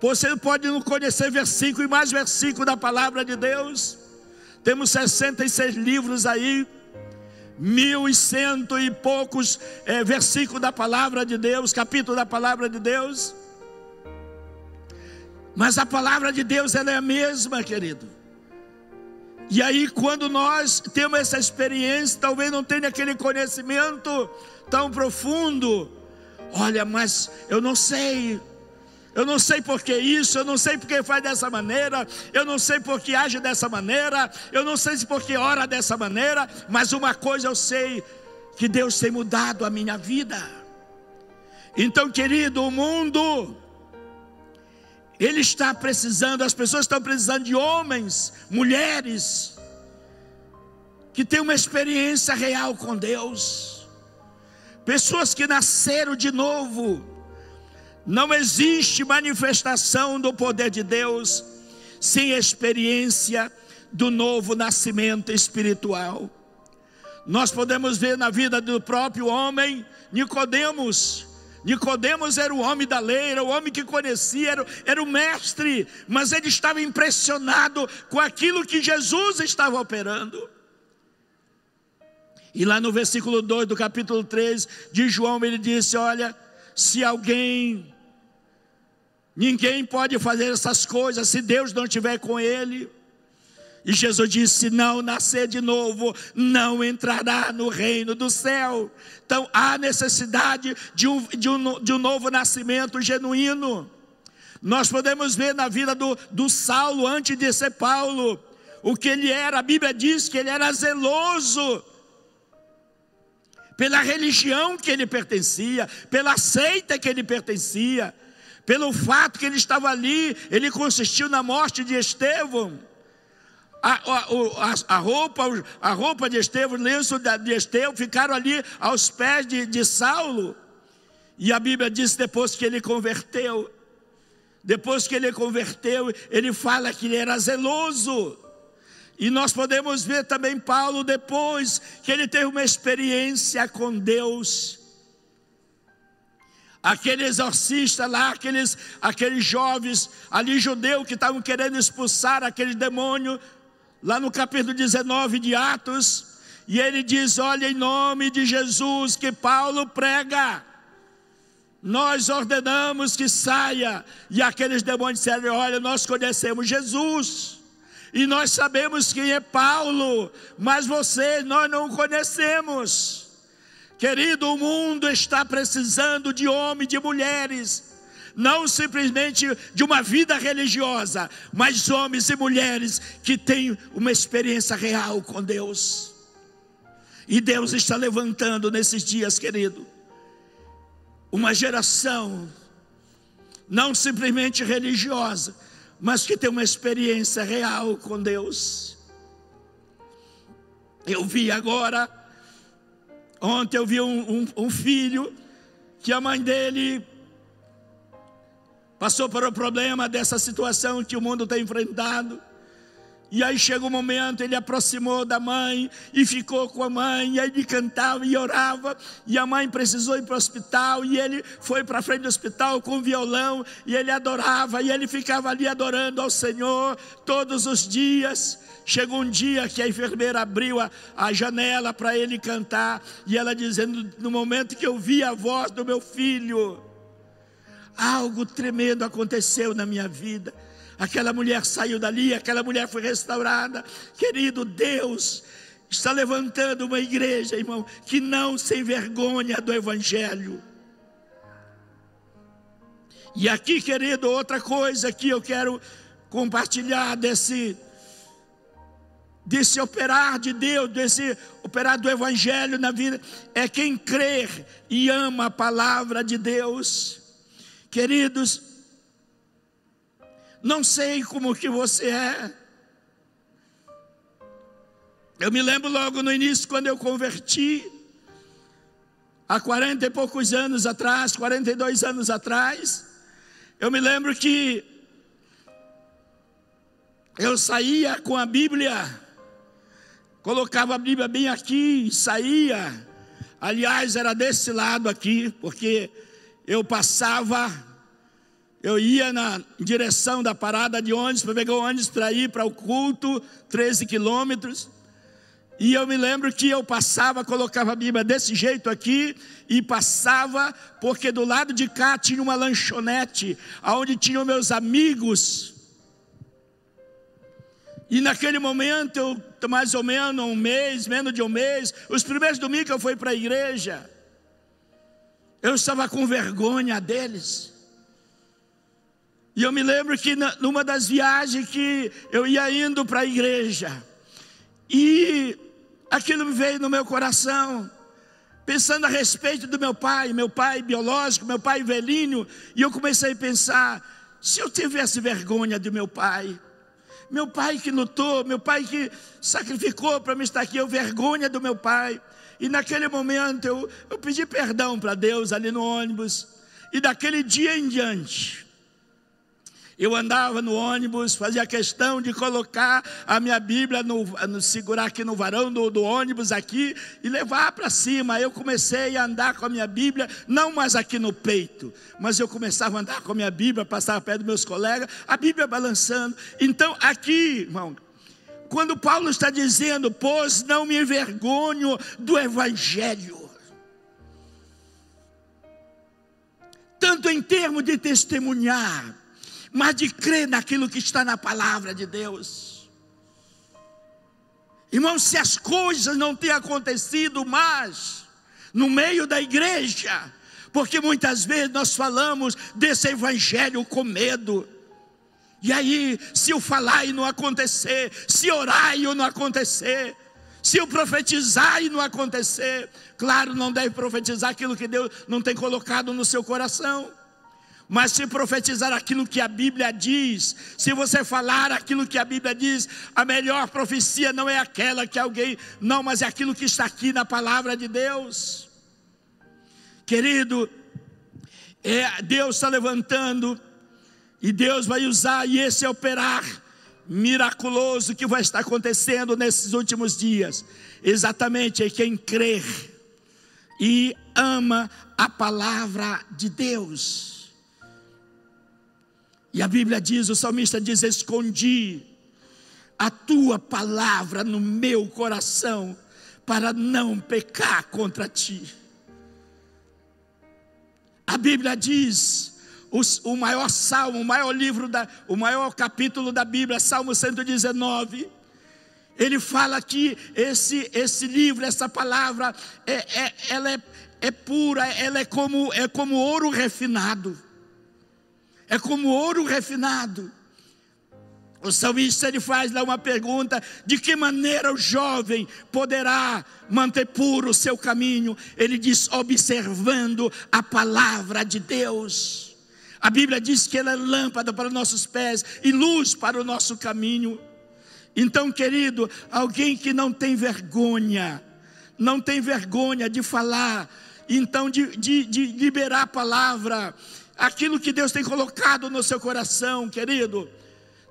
você 0.00 0.34
pode 0.36 0.66
não 0.66 0.82
conhecer 0.82 1.30
versículo 1.30 1.84
e 1.84 1.88
mais 1.88 2.10
versículo 2.10 2.66
da 2.66 2.76
palavra 2.76 3.24
de 3.24 3.36
Deus. 3.36 3.96
Temos 4.64 4.90
66 4.90 5.76
livros 5.76 6.26
aí, 6.26 6.66
mil 7.56 8.08
e 8.08 8.14
cento 8.14 8.76
e 8.76 8.90
poucos 8.90 9.60
é, 9.86 10.02
versículos 10.02 10.60
da 10.60 10.72
palavra 10.72 11.24
de 11.24 11.38
Deus, 11.38 11.72
capítulo 11.72 12.16
da 12.16 12.26
palavra 12.26 12.68
de 12.68 12.80
Deus. 12.80 13.32
Mas 15.54 15.78
a 15.78 15.86
palavra 15.86 16.32
de 16.32 16.42
Deus 16.42 16.74
ela 16.74 16.90
é 16.90 16.96
a 16.96 17.00
mesma, 17.00 17.62
querido. 17.62 18.20
E 19.52 19.60
aí, 19.62 19.88
quando 19.88 20.28
nós 20.28 20.78
temos 20.78 21.18
essa 21.18 21.36
experiência, 21.36 22.20
talvez 22.20 22.52
não 22.52 22.62
tenha 22.62 22.86
aquele 22.86 23.16
conhecimento 23.16 24.30
tão 24.70 24.90
profundo. 24.90 25.90
Olha, 26.52 26.84
mas 26.84 27.30
eu 27.48 27.60
não 27.60 27.74
sei. 27.74 28.40
Eu 29.12 29.26
não 29.26 29.38
sei 29.40 29.60
por 29.60 29.82
que 29.82 29.96
isso, 29.96 30.38
eu 30.38 30.44
não 30.44 30.56
sei 30.56 30.78
por 30.78 30.86
que 30.86 31.02
faz 31.02 31.20
dessa 31.20 31.50
maneira, 31.50 32.06
eu 32.32 32.44
não 32.44 32.60
sei 32.60 32.78
por 32.78 33.00
que 33.00 33.12
age 33.12 33.40
dessa 33.40 33.68
maneira, 33.68 34.30
eu 34.52 34.64
não 34.64 34.76
sei 34.76 34.96
se 34.96 35.04
por 35.04 35.20
que 35.20 35.36
ora 35.36 35.66
dessa 35.66 35.96
maneira, 35.96 36.48
mas 36.68 36.92
uma 36.92 37.12
coisa 37.12 37.48
eu 37.48 37.56
sei, 37.56 38.04
que 38.56 38.68
Deus 38.68 39.00
tem 39.00 39.10
mudado 39.10 39.64
a 39.64 39.70
minha 39.70 39.98
vida. 39.98 40.40
Então, 41.76 42.08
querido, 42.08 42.62
o 42.62 42.70
mundo 42.70 43.56
ele 45.18 45.40
está 45.40 45.74
precisando, 45.74 46.42
as 46.42 46.54
pessoas 46.54 46.84
estão 46.84 47.02
precisando 47.02 47.44
de 47.44 47.54
homens, 47.54 48.32
mulheres, 48.48 49.58
que 51.12 51.24
têm 51.24 51.40
uma 51.40 51.54
experiência 51.54 52.34
real 52.34 52.74
com 52.74 52.96
Deus, 52.96 53.79
pessoas 54.90 55.34
que 55.34 55.46
nasceram 55.46 56.16
de 56.16 56.32
novo. 56.32 57.00
Não 58.04 58.34
existe 58.34 59.04
manifestação 59.04 60.20
do 60.20 60.34
poder 60.34 60.68
de 60.68 60.82
Deus 60.82 61.44
sem 62.00 62.32
experiência 62.32 63.52
do 63.92 64.10
novo 64.10 64.56
nascimento 64.56 65.30
espiritual. 65.30 66.28
Nós 67.24 67.52
podemos 67.52 67.98
ver 67.98 68.18
na 68.18 68.30
vida 68.30 68.60
do 68.60 68.80
próprio 68.80 69.28
homem 69.28 69.86
Nicodemos. 70.10 71.24
Nicodemos 71.64 72.36
era 72.36 72.52
o 72.52 72.58
homem 72.58 72.84
da 72.84 72.98
lei, 72.98 73.30
era 73.30 73.44
o 73.44 73.48
homem 73.48 73.72
que 73.72 73.84
conhecia, 73.84 74.50
era, 74.50 74.66
era 74.84 75.00
o 75.00 75.06
mestre, 75.06 75.86
mas 76.08 76.32
ele 76.32 76.48
estava 76.48 76.82
impressionado 76.82 77.88
com 78.08 78.18
aquilo 78.18 78.66
que 78.66 78.82
Jesus 78.82 79.38
estava 79.38 79.80
operando. 79.80 80.50
E 82.54 82.64
lá 82.64 82.80
no 82.80 82.92
versículo 82.92 83.42
2 83.42 83.66
do 83.66 83.76
capítulo 83.76 84.24
3 84.24 84.68
de 84.92 85.08
João, 85.08 85.44
ele 85.44 85.58
disse: 85.58 85.96
Olha, 85.96 86.34
se 86.74 87.04
alguém, 87.04 87.94
ninguém 89.36 89.84
pode 89.84 90.18
fazer 90.18 90.52
essas 90.52 90.84
coisas 90.84 91.28
se 91.28 91.40
Deus 91.40 91.72
não 91.72 91.84
estiver 91.84 92.18
com 92.18 92.38
ele. 92.38 92.90
E 93.84 93.92
Jesus 93.92 94.28
disse: 94.28 94.54
se 94.54 94.70
não 94.70 95.00
nascer 95.00 95.48
de 95.48 95.60
novo, 95.60 96.14
não 96.34 96.82
entrará 96.82 97.52
no 97.52 97.68
reino 97.68 98.14
do 98.14 98.28
céu. 98.28 98.90
Então 99.24 99.48
há 99.52 99.78
necessidade 99.78 100.76
de 100.94 101.08
um, 101.08 101.26
de 101.26 101.48
um, 101.48 101.82
de 101.82 101.92
um 101.92 101.98
novo 101.98 102.30
nascimento 102.30 103.00
genuíno. 103.00 103.90
Nós 104.60 104.90
podemos 104.90 105.34
ver 105.34 105.54
na 105.54 105.68
vida 105.68 105.94
do, 105.94 106.18
do 106.30 106.50
Saulo, 106.50 107.06
antes 107.06 107.36
de 107.38 107.50
ser 107.52 107.70
Paulo, 107.70 108.38
o 108.82 108.94
que 108.94 109.08
ele 109.08 109.30
era. 109.30 109.58
A 109.58 109.62
Bíblia 109.62 109.94
diz 109.94 110.28
que 110.28 110.36
ele 110.36 110.50
era 110.50 110.70
zeloso 110.70 111.82
pela 113.80 114.02
religião 114.02 114.76
que 114.76 114.90
ele 114.90 115.06
pertencia, 115.06 115.88
pela 116.10 116.36
seita 116.36 116.98
que 116.98 117.08
ele 117.08 117.24
pertencia, 117.24 118.14
pelo 118.66 118.92
fato 118.92 119.38
que 119.38 119.46
ele 119.46 119.56
estava 119.56 119.88
ali, 119.88 120.36
ele 120.50 120.70
consistiu 120.70 121.30
na 121.30 121.42
morte 121.42 121.82
de 121.82 121.94
Estevão. 121.94 122.78
A, 123.82 123.92
a, 123.94 124.96
a, 124.96 124.98
roupa, 124.98 125.44
a 125.80 125.92
roupa 125.94 126.28
de 126.28 126.36
Estevão, 126.36 126.78
o 126.78 126.82
lenço 126.82 127.18
de 127.18 127.54
Estevão 127.54 127.96
ficaram 127.96 128.34
ali 128.34 128.62
aos 128.78 129.08
pés 129.08 129.46
de, 129.46 129.64
de 129.64 129.82
Saulo. 129.82 130.54
E 131.38 131.50
a 131.50 131.58
Bíblia 131.58 131.88
diz 131.88 132.14
depois 132.14 132.54
que 132.54 132.66
ele 132.66 132.82
converteu, 132.82 133.72
depois 134.62 135.08
que 135.08 135.14
ele 135.14 135.32
converteu, 135.32 136.12
ele 136.30 136.52
fala 136.52 136.92
que 136.92 137.06
ele 137.06 137.16
era 137.16 137.38
zeloso. 137.38 138.38
E 139.20 139.28
nós 139.28 139.52
podemos 139.52 140.02
ver 140.02 140.24
também 140.24 140.58
Paulo 140.58 141.04
depois 141.04 141.78
que 142.02 142.10
ele 142.10 142.26
teve 142.26 142.46
uma 142.46 142.64
experiência 142.64 143.68
com 143.68 143.98
Deus. 143.98 144.78
Aquele 146.82 147.24
exorcista 147.24 148.06
lá, 148.06 148.30
aqueles, 148.30 148.78
aqueles 149.02 149.44
jovens 149.44 150.08
ali 150.30 150.58
judeus 150.58 151.06
que 151.06 151.12
estavam 151.12 151.42
querendo 151.42 151.76
expulsar 151.76 152.42
aquele 152.42 152.74
demônio, 152.74 153.38
lá 154.02 154.18
no 154.18 154.30
capítulo 154.30 154.72
19 154.72 155.38
de 155.38 155.54
Atos, 155.54 156.24
e 156.66 156.80
ele 156.80 157.02
diz: 157.02 157.38
Olha, 157.38 157.68
em 157.68 157.74
nome 157.74 158.30
de 158.30 158.46
Jesus 158.46 159.16
que 159.16 159.30
Paulo 159.30 159.86
prega, 159.86 160.64
nós 161.82 162.30
ordenamos 162.30 163.14
que 163.14 163.28
saia, 163.28 164.02
e 164.30 164.40
aqueles 164.40 164.82
demônios 164.82 165.18
disseram: 165.18 165.54
Olha, 165.56 165.78
nós 165.78 166.06
conhecemos 166.06 166.66
Jesus, 166.66 167.59
e 168.12 168.26
nós 168.26 168.50
sabemos 168.50 169.12
quem 169.12 169.32
é 169.32 169.40
Paulo, 169.40 170.32
mas 170.58 170.86
você 170.86 171.42
nós 171.42 171.70
não 171.70 171.88
conhecemos. 171.88 173.28
Querido, 173.98 174.52
o 174.52 174.58
mundo 174.58 175.08
está 175.08 175.44
precisando 175.44 176.32
de 176.32 176.48
homens, 176.48 176.88
de 176.88 176.98
mulheres 176.98 177.90
não 178.34 178.66
simplesmente 178.66 179.46
de 179.74 179.84
uma 179.84 180.02
vida 180.02 180.36
religiosa, 180.36 181.28
mas 181.52 181.88
homens 181.88 182.28
e 182.30 182.36
mulheres 182.36 183.00
que 183.22 183.36
têm 183.36 183.76
uma 183.92 184.10
experiência 184.10 184.76
real 184.76 185.20
com 185.20 185.42
Deus. 185.42 186.14
E 187.28 187.40
Deus 187.40 187.72
está 187.72 187.96
levantando 187.96 188.70
nesses 188.70 189.04
dias, 189.04 189.38
querido, 189.38 189.86
uma 191.30 191.54
geração 191.54 192.48
não 193.68 193.94
simplesmente 193.94 194.64
religiosa, 194.64 195.54
mas 196.00 196.24
que 196.24 196.36
tem 196.36 196.48
uma 196.48 196.62
experiência 196.62 197.42
real 197.42 197.96
com 197.96 198.20
Deus. 198.20 198.96
Eu 201.06 201.24
vi 201.24 201.50
agora, 201.50 202.08
ontem 203.40 203.76
eu 203.76 203.86
vi 203.86 204.00
um, 204.00 204.30
um, 204.30 204.48
um 204.56 204.70
filho 204.70 205.34
que 205.98 206.12
a 206.12 206.20
mãe 206.20 206.40
dele 206.40 207.06
passou 208.98 209.28
por 209.28 209.44
o 209.44 209.52
problema 209.52 210.08
dessa 210.08 210.38
situação 210.38 211.04
que 211.04 211.16
o 211.16 211.20
mundo 211.20 211.46
tem 211.46 211.62
enfrentado. 211.62 212.40
E 213.30 213.44
aí 213.44 213.58
chega 213.58 213.84
um 213.84 213.90
momento, 213.90 214.42
ele 214.42 214.56
aproximou 214.56 215.24
da 215.24 215.38
mãe 215.38 215.88
e 216.12 216.26
ficou 216.26 216.68
com 216.68 216.82
a 216.82 216.90
mãe, 216.90 217.34
e 217.34 217.40
aí 217.40 217.48
ele 217.48 217.64
cantava 217.64 218.26
e 218.26 218.36
orava, 218.36 218.96
e 219.26 219.38
a 219.38 219.46
mãe 219.46 219.68
precisou 219.68 220.16
ir 220.16 220.22
para 220.22 220.34
o 220.34 220.36
hospital, 220.36 221.04
e 221.04 221.18
ele 221.18 221.44
foi 221.60 221.84
para 221.84 222.02
frente 222.02 222.22
do 222.22 222.28
hospital 222.28 222.82
com 222.82 223.00
violão, 223.00 223.64
e 223.86 223.94
ele 223.94 224.10
adorava, 224.10 224.82
e 224.82 224.90
ele 224.90 225.06
ficava 225.06 225.48
ali 225.48 225.68
adorando 225.68 226.20
ao 226.20 226.28
Senhor 226.28 226.96
todos 227.24 227.66
os 227.66 227.86
dias. 227.86 228.58
Chegou 228.84 229.20
um 229.20 229.30
dia 229.30 229.68
que 229.68 229.80
a 229.80 229.86
enfermeira 229.86 230.40
abriu 230.40 230.80
a, 230.80 230.90
a 231.16 231.32
janela 231.32 231.92
para 231.92 232.16
ele 232.16 232.38
cantar, 232.38 233.00
e 233.26 233.38
ela 233.38 233.54
dizendo: 233.54 234.10
No 234.18 234.30
momento 234.30 234.74
que 234.74 234.86
eu 234.86 234.98
vi 234.98 235.22
a 235.22 235.32
voz 235.32 235.70
do 235.70 235.84
meu 235.84 236.00
filho, 236.00 236.82
Algo 238.00 238.46
tremendo 238.46 239.04
aconteceu 239.04 239.74
na 239.74 239.84
minha 239.84 240.08
vida. 240.08 240.54
Aquela 241.00 241.32
mulher 241.32 241.64
saiu 241.64 241.98
dali, 241.98 242.34
aquela 242.34 242.62
mulher 242.62 242.86
foi 242.86 243.00
restaurada. 243.00 243.82
Querido 244.18 244.66
Deus, 244.66 245.42
está 245.88 246.12
levantando 246.12 246.84
uma 246.84 247.00
igreja, 247.00 247.56
irmão, 247.56 247.86
que 248.04 248.20
não 248.20 248.58
sem 248.58 248.84
vergonha 248.84 249.56
do 249.62 249.72
Evangelho. 249.72 250.62
E 253.34 253.48
aqui, 253.48 253.80
querido, 253.80 254.30
outra 254.30 254.60
coisa 254.60 255.10
que 255.10 255.30
eu 255.30 255.40
quero 255.40 255.80
compartilhar 256.28 257.16
desse 257.16 257.74
desse 259.46 259.80
operar 259.80 260.38
de 260.38 260.52
Deus, 260.52 260.90
desse 260.90 261.36
operar 261.62 261.98
do 261.98 262.10
Evangelho 262.10 262.78
na 262.78 262.92
vida, 262.92 263.18
é 263.54 263.66
quem 263.66 263.96
crer 263.96 264.66
e 264.90 265.08
ama 265.08 265.46
a 265.46 265.50
palavra 265.50 266.22
de 266.22 266.36
Deus. 266.36 267.22
Queridos, 267.90 268.69
não 270.62 270.84
sei 270.84 271.22
como 271.22 271.54
que 271.54 271.68
você 271.68 272.10
é. 272.10 272.52
Eu 275.38 275.50
me 275.50 275.62
lembro 275.62 275.90
logo 275.90 276.22
no 276.22 276.30
início, 276.30 276.68
quando 276.68 276.86
eu 276.86 276.96
converti, 276.98 277.90
há 279.48 279.58
40 279.58 280.04
e 280.04 280.10
poucos 280.10 280.52
anos 280.52 280.86
atrás, 280.86 281.34
42 281.34 282.04
anos 282.04 282.28
atrás, 282.28 283.06
eu 283.78 283.90
me 283.90 284.00
lembro 284.00 284.34
que 284.34 284.84
eu 287.38 287.56
saía 287.56 288.20
com 288.20 288.36
a 288.36 288.44
Bíblia, 288.44 288.92
colocava 290.42 290.94
a 290.94 290.98
Bíblia 290.98 291.26
bem 291.26 291.48
aqui 291.48 292.06
e 292.06 292.12
saía. 292.12 293.08
Aliás, 293.58 294.16
era 294.16 294.34
desse 294.34 294.72
lado 294.72 295.08
aqui, 295.08 295.48
porque 295.60 296.10
eu 296.66 296.84
passava, 296.84 297.72
eu 298.82 298.98
ia 298.98 299.32
na 299.32 299.60
direção 299.78 300.42
da 300.42 300.54
parada 300.54 301.02
de 301.02 301.12
ônibus 301.12 301.42
para 301.42 301.54
pegar 301.54 301.74
o 301.74 301.82
ônibus 301.82 302.08
para 302.08 302.32
ir 302.32 302.48
para 302.48 302.64
o 302.64 302.70
culto, 302.70 303.40
13 303.68 304.06
quilômetros. 304.06 304.88
E 305.78 305.94
eu 305.94 306.06
me 306.06 306.16
lembro 306.16 306.52
que 306.52 306.68
eu 306.68 306.84
passava, 306.84 307.44
colocava 307.44 307.92
a 307.92 307.96
Bíblia 307.96 308.22
desse 308.22 308.54
jeito 308.54 308.90
aqui 308.90 309.34
e 309.68 309.80
passava, 309.80 310.74
porque 311.00 311.32
do 311.32 311.44
lado 311.44 311.72
de 311.72 311.88
cá 311.88 312.18
tinha 312.18 312.42
uma 312.42 312.54
lanchonete, 312.54 313.56
onde 313.82 314.16
tinham 314.16 314.44
meus 314.44 314.70
amigos. 314.70 315.74
E 318.10 318.20
naquele 318.20 318.58
momento, 318.58 319.16
eu, 319.18 319.68
mais 319.68 319.94
ou 319.94 320.02
menos 320.02 320.44
um 320.44 320.56
mês, 320.56 321.06
menos 321.06 321.32
de 321.32 321.42
um 321.42 321.48
mês, 321.48 321.94
os 322.08 322.22
primeiros 322.22 322.58
domingos 322.58 322.90
eu 322.90 322.98
fui 322.98 323.14
para 323.14 323.30
a 323.30 323.34
igreja. 323.34 324.10
Eu 325.62 325.74
estava 325.74 326.08
com 326.08 326.26
vergonha 326.26 327.00
deles. 327.00 327.69
E 329.54 329.62
eu 329.62 329.72
me 329.72 329.82
lembro 329.82 330.16
que 330.16 330.36
numa 330.60 330.84
das 330.84 331.08
viagens 331.08 331.68
que 331.68 332.10
eu 332.30 332.46
ia 332.46 332.70
indo 332.70 333.04
para 333.04 333.20
a 333.20 333.26
igreja, 333.26 334.02
e 334.88 335.58
aquilo 336.10 336.44
me 336.44 336.52
veio 336.52 336.78
no 336.78 336.88
meu 336.88 337.04
coração, 337.04 337.90
pensando 338.64 339.06
a 339.06 339.08
respeito 339.08 339.66
do 339.66 339.78
meu 339.78 339.92
pai, 339.92 340.32
meu 340.32 340.48
pai 340.48 340.82
biológico, 340.82 341.46
meu 341.46 341.58
pai 341.58 341.82
velhinho, 341.82 342.46
e 342.74 342.82
eu 342.82 342.90
comecei 342.90 343.32
a 343.32 343.36
pensar: 343.36 344.36
se 344.40 344.60
eu 344.60 344.70
tivesse 344.70 345.20
vergonha 345.20 345.78
do 345.78 345.92
meu 345.92 346.06
pai, 346.06 346.58
meu 347.30 347.46
pai 347.46 347.78
que 347.78 347.90
lutou, 347.90 348.44
meu 348.44 348.58
pai 348.58 348.84
que 348.84 349.10
sacrificou 349.40 350.20
para 350.20 350.34
me 350.34 350.44
estar 350.44 350.60
aqui, 350.60 350.76
eu 350.76 350.88
vergonha 350.88 351.48
do 351.48 351.60
meu 351.60 351.76
pai. 351.76 352.20
E 352.58 352.68
naquele 352.68 353.08
momento 353.08 353.64
eu, 353.66 353.88
eu 354.10 354.18
pedi 354.18 354.44
perdão 354.44 354.98
para 354.98 355.14
Deus 355.14 355.52
ali 355.52 355.70
no 355.70 355.82
ônibus. 355.82 356.48
E 356.92 357.00
daquele 357.00 357.42
dia 357.42 357.78
em 357.78 357.88
diante, 357.88 358.66
Eu 360.00 360.16
andava 360.16 360.62
no 360.62 360.72
ônibus, 360.72 361.34
fazia 361.34 361.66
questão 361.66 362.22
de 362.22 362.32
colocar 362.32 363.04
a 363.26 363.38
minha 363.38 363.60
Bíblia, 363.60 364.02
no, 364.02 364.24
no 364.48 364.62
segurar 364.62 365.04
aqui 365.04 365.22
no 365.22 365.36
varão 365.36 365.70
do, 365.70 365.90
do 365.90 366.02
ônibus 366.02 366.52
aqui 366.52 366.96
e 367.22 367.28
levar 367.28 367.72
para 367.72 367.90
cima. 367.90 368.40
Eu 368.40 368.50
comecei 368.50 369.18
a 369.18 369.26
andar 369.26 369.54
com 369.56 369.66
a 369.66 369.68
minha 369.68 369.86
Bíblia, 369.86 370.26
não 370.48 370.72
mais 370.72 370.96
aqui 370.96 371.18
no 371.18 371.34
peito, 371.34 371.92
mas 372.18 372.40
eu 372.40 372.48
começava 372.48 372.96
a 372.96 373.00
andar 373.02 373.20
com 373.20 373.32
a 373.32 373.34
minha 373.34 373.50
Bíblia, 373.50 373.84
passava 373.84 374.22
perto 374.22 374.38
dos 374.38 374.46
meus 374.46 374.64
colegas, 374.64 375.06
a 375.28 375.36
Bíblia 375.36 375.66
balançando. 375.66 376.34
Então, 376.58 376.96
aqui, 376.98 377.66
irmão, 377.68 377.94
quando 378.70 378.96
Paulo 378.96 379.28
está 379.28 379.50
dizendo, 379.50 380.10
pois 380.10 380.62
não 380.62 380.86
me 380.86 380.98
envergonho 380.98 381.98
do 382.18 382.38
Evangelho, 382.38 383.50
tanto 386.98 387.28
em 387.28 387.42
termos 387.42 387.84
de 387.84 387.98
testemunhar, 387.98 389.19
mas 389.72 389.94
de 389.94 390.08
crer 390.10 390.48
naquilo 390.48 390.88
que 390.88 390.98
está 390.98 391.24
na 391.24 391.36
palavra 391.36 391.94
de 391.94 392.06
Deus. 392.06 392.88
Irmão, 394.92 395.18
se 395.18 395.36
as 395.36 395.56
coisas 395.56 396.16
não 396.16 396.34
têm 396.34 396.50
acontecido 396.50 397.44
mais 397.46 398.24
no 398.74 398.90
meio 398.90 399.26
da 399.26 399.40
igreja, 399.40 400.32
porque 400.72 401.00
muitas 401.00 401.44
vezes 401.44 401.70
nós 401.70 401.94
falamos 401.94 402.56
desse 402.74 403.08
evangelho 403.08 403.84
com 403.84 404.02
medo. 404.02 404.68
E 405.62 405.72
aí, 405.72 406.18
se 406.34 406.50
eu 406.50 406.60
falar 406.60 407.04
e 407.04 407.12
não 407.12 407.24
acontecer, 407.24 408.10
se 408.26 408.50
orar 408.50 408.96
e 408.96 409.02
não 409.14 409.24
acontecer, 409.24 410.16
se 410.62 410.78
eu 410.78 410.86
profetizar 410.86 411.82
e 411.82 411.88
não 411.88 412.00
acontecer, 412.00 412.88
claro, 413.16 413.54
não 413.54 413.70
deve 413.72 413.90
profetizar 413.90 414.50
aquilo 414.50 414.76
que 414.76 414.88
Deus 414.88 415.10
não 415.28 415.40
tem 415.40 415.54
colocado 415.54 416.12
no 416.12 416.24
seu 416.24 416.42
coração. 416.42 417.10
Mas 417.90 418.12
se 418.12 418.24
profetizar 418.24 418.92
aquilo 418.92 419.26
que 419.26 419.40
a 419.40 419.48
Bíblia 419.48 419.92
diz, 419.92 420.54
se 420.78 420.94
você 420.94 421.24
falar 421.24 421.72
aquilo 421.72 422.06
que 422.06 422.16
a 422.16 422.24
Bíblia 422.24 422.54
diz, 422.54 422.88
a 423.16 423.24
melhor 423.24 423.68
profecia 423.68 424.32
não 424.32 424.48
é 424.48 424.56
aquela 424.56 425.08
que 425.08 425.18
alguém, 425.18 425.58
não, 425.80 426.00
mas 426.00 426.22
é 426.22 426.26
aquilo 426.26 426.54
que 426.54 426.66
está 426.66 426.84
aqui 426.84 427.12
na 427.12 427.24
palavra 427.24 427.76
de 427.76 427.88
Deus. 427.88 428.68
Querido, 430.06 430.70
é, 431.82 432.22
Deus 432.22 432.54
está 432.54 432.68
levantando, 432.68 433.60
e 434.40 434.52
Deus 434.52 434.86
vai 434.86 435.04
usar, 435.04 435.44
e 435.48 435.58
esse 435.58 435.84
é 435.84 435.88
operar 435.88 436.44
miraculoso 437.08 438.14
que 438.14 438.24
vai 438.24 438.40
estar 438.40 438.60
acontecendo 438.60 439.36
nesses 439.36 439.72
últimos 439.72 440.16
dias. 440.16 440.64
Exatamente 441.02 441.82
é 441.82 441.90
quem 441.90 442.16
crer 442.16 442.62
e 443.80 444.14
ama 444.32 444.88
a 445.18 445.28
palavra 445.28 446.20
de 446.30 446.48
Deus. 446.48 447.39
E 449.52 449.62
a 449.62 449.68
Bíblia 449.68 450.00
diz, 450.00 450.28
o 450.28 450.36
salmista 450.36 450.80
diz: 450.80 451.02
Escondi 451.02 452.02
a 452.98 453.10
tua 453.10 453.58
palavra 453.58 454.44
no 454.44 454.60
meu 454.60 455.08
coração, 455.08 455.96
para 456.46 456.72
não 456.72 457.18
pecar 457.18 457.84
contra 457.84 458.28
ti. 458.28 458.74
A 461.26 461.36
Bíblia 461.38 461.76
diz, 461.76 462.58
o 463.24 463.36
maior 463.36 463.68
salmo, 463.70 464.20
o 464.20 464.24
maior 464.24 464.52
livro, 464.52 464.88
da, 464.88 465.08
o 465.28 465.36
maior 465.36 465.74
capítulo 465.74 466.32
da 466.32 466.44
Bíblia, 466.44 466.80
Salmo 466.80 467.14
119, 467.14 468.28
ele 469.16 469.38
fala 469.38 469.80
que 469.80 470.16
esse, 470.34 470.90
esse 470.92 471.26
livro, 471.26 471.64
essa 471.64 471.88
palavra, 471.88 472.54
é, 472.86 472.94
é, 472.94 473.34
ela 473.50 473.72
é, 473.72 473.82
é 474.20 474.30
pura, 474.30 474.86
ela 474.86 475.20
é 475.20 475.24
como, 475.24 475.72
é 475.72 475.86
como 475.86 476.16
ouro 476.16 476.50
refinado 476.50 477.49
é 478.70 478.78
como 478.78 479.08
ouro 479.08 479.44
refinado. 479.44 480.30
O 481.62 481.70
salmista 481.70 482.28
ele 482.28 482.40
faz 482.40 482.72
lá 482.72 482.82
uma 482.82 482.96
pergunta: 482.96 483.62
de 483.84 483.98
que 483.98 484.16
maneira 484.16 484.72
o 484.72 484.78
jovem 484.78 485.46
poderá 485.70 486.42
manter 486.70 487.06
puro 487.06 487.50
o 487.50 487.54
seu 487.54 487.76
caminho? 487.76 488.36
Ele 488.56 488.78
diz: 488.78 489.08
observando 489.12 490.32
a 490.50 490.62
palavra 490.62 491.44
de 491.44 491.58
Deus. 491.58 492.56
A 493.00 493.10
Bíblia 493.10 493.40
diz 493.40 493.66
que 493.66 493.76
ela 493.76 493.92
é 493.92 493.96
lâmpada 493.96 494.52
para 494.52 494.70
nossos 494.70 495.04
pés 495.06 495.44
e 495.62 495.72
luz 495.72 496.14
para 496.14 496.40
o 496.40 496.44
nosso 496.44 496.76
caminho. 496.76 497.40
Então, 498.14 498.52
querido, 498.52 499.10
alguém 499.30 499.76
que 499.76 499.92
não 499.92 500.12
tem 500.12 500.36
vergonha, 500.36 501.42
não 501.98 502.20
tem 502.20 502.40
vergonha 502.40 503.08
de 503.08 503.22
falar, 503.22 503.88
então 504.28 504.68
de, 504.68 504.96
de, 504.96 505.24
de 505.24 505.46
liberar 505.46 506.02
a 506.02 506.06
palavra, 506.06 506.94
aquilo 507.40 507.80
que 507.80 507.90
Deus 507.90 508.12
tem 508.12 508.22
colocado 508.22 508.90
no 508.90 509.02
seu 509.02 509.18
coração, 509.18 509.88
querido. 509.88 510.48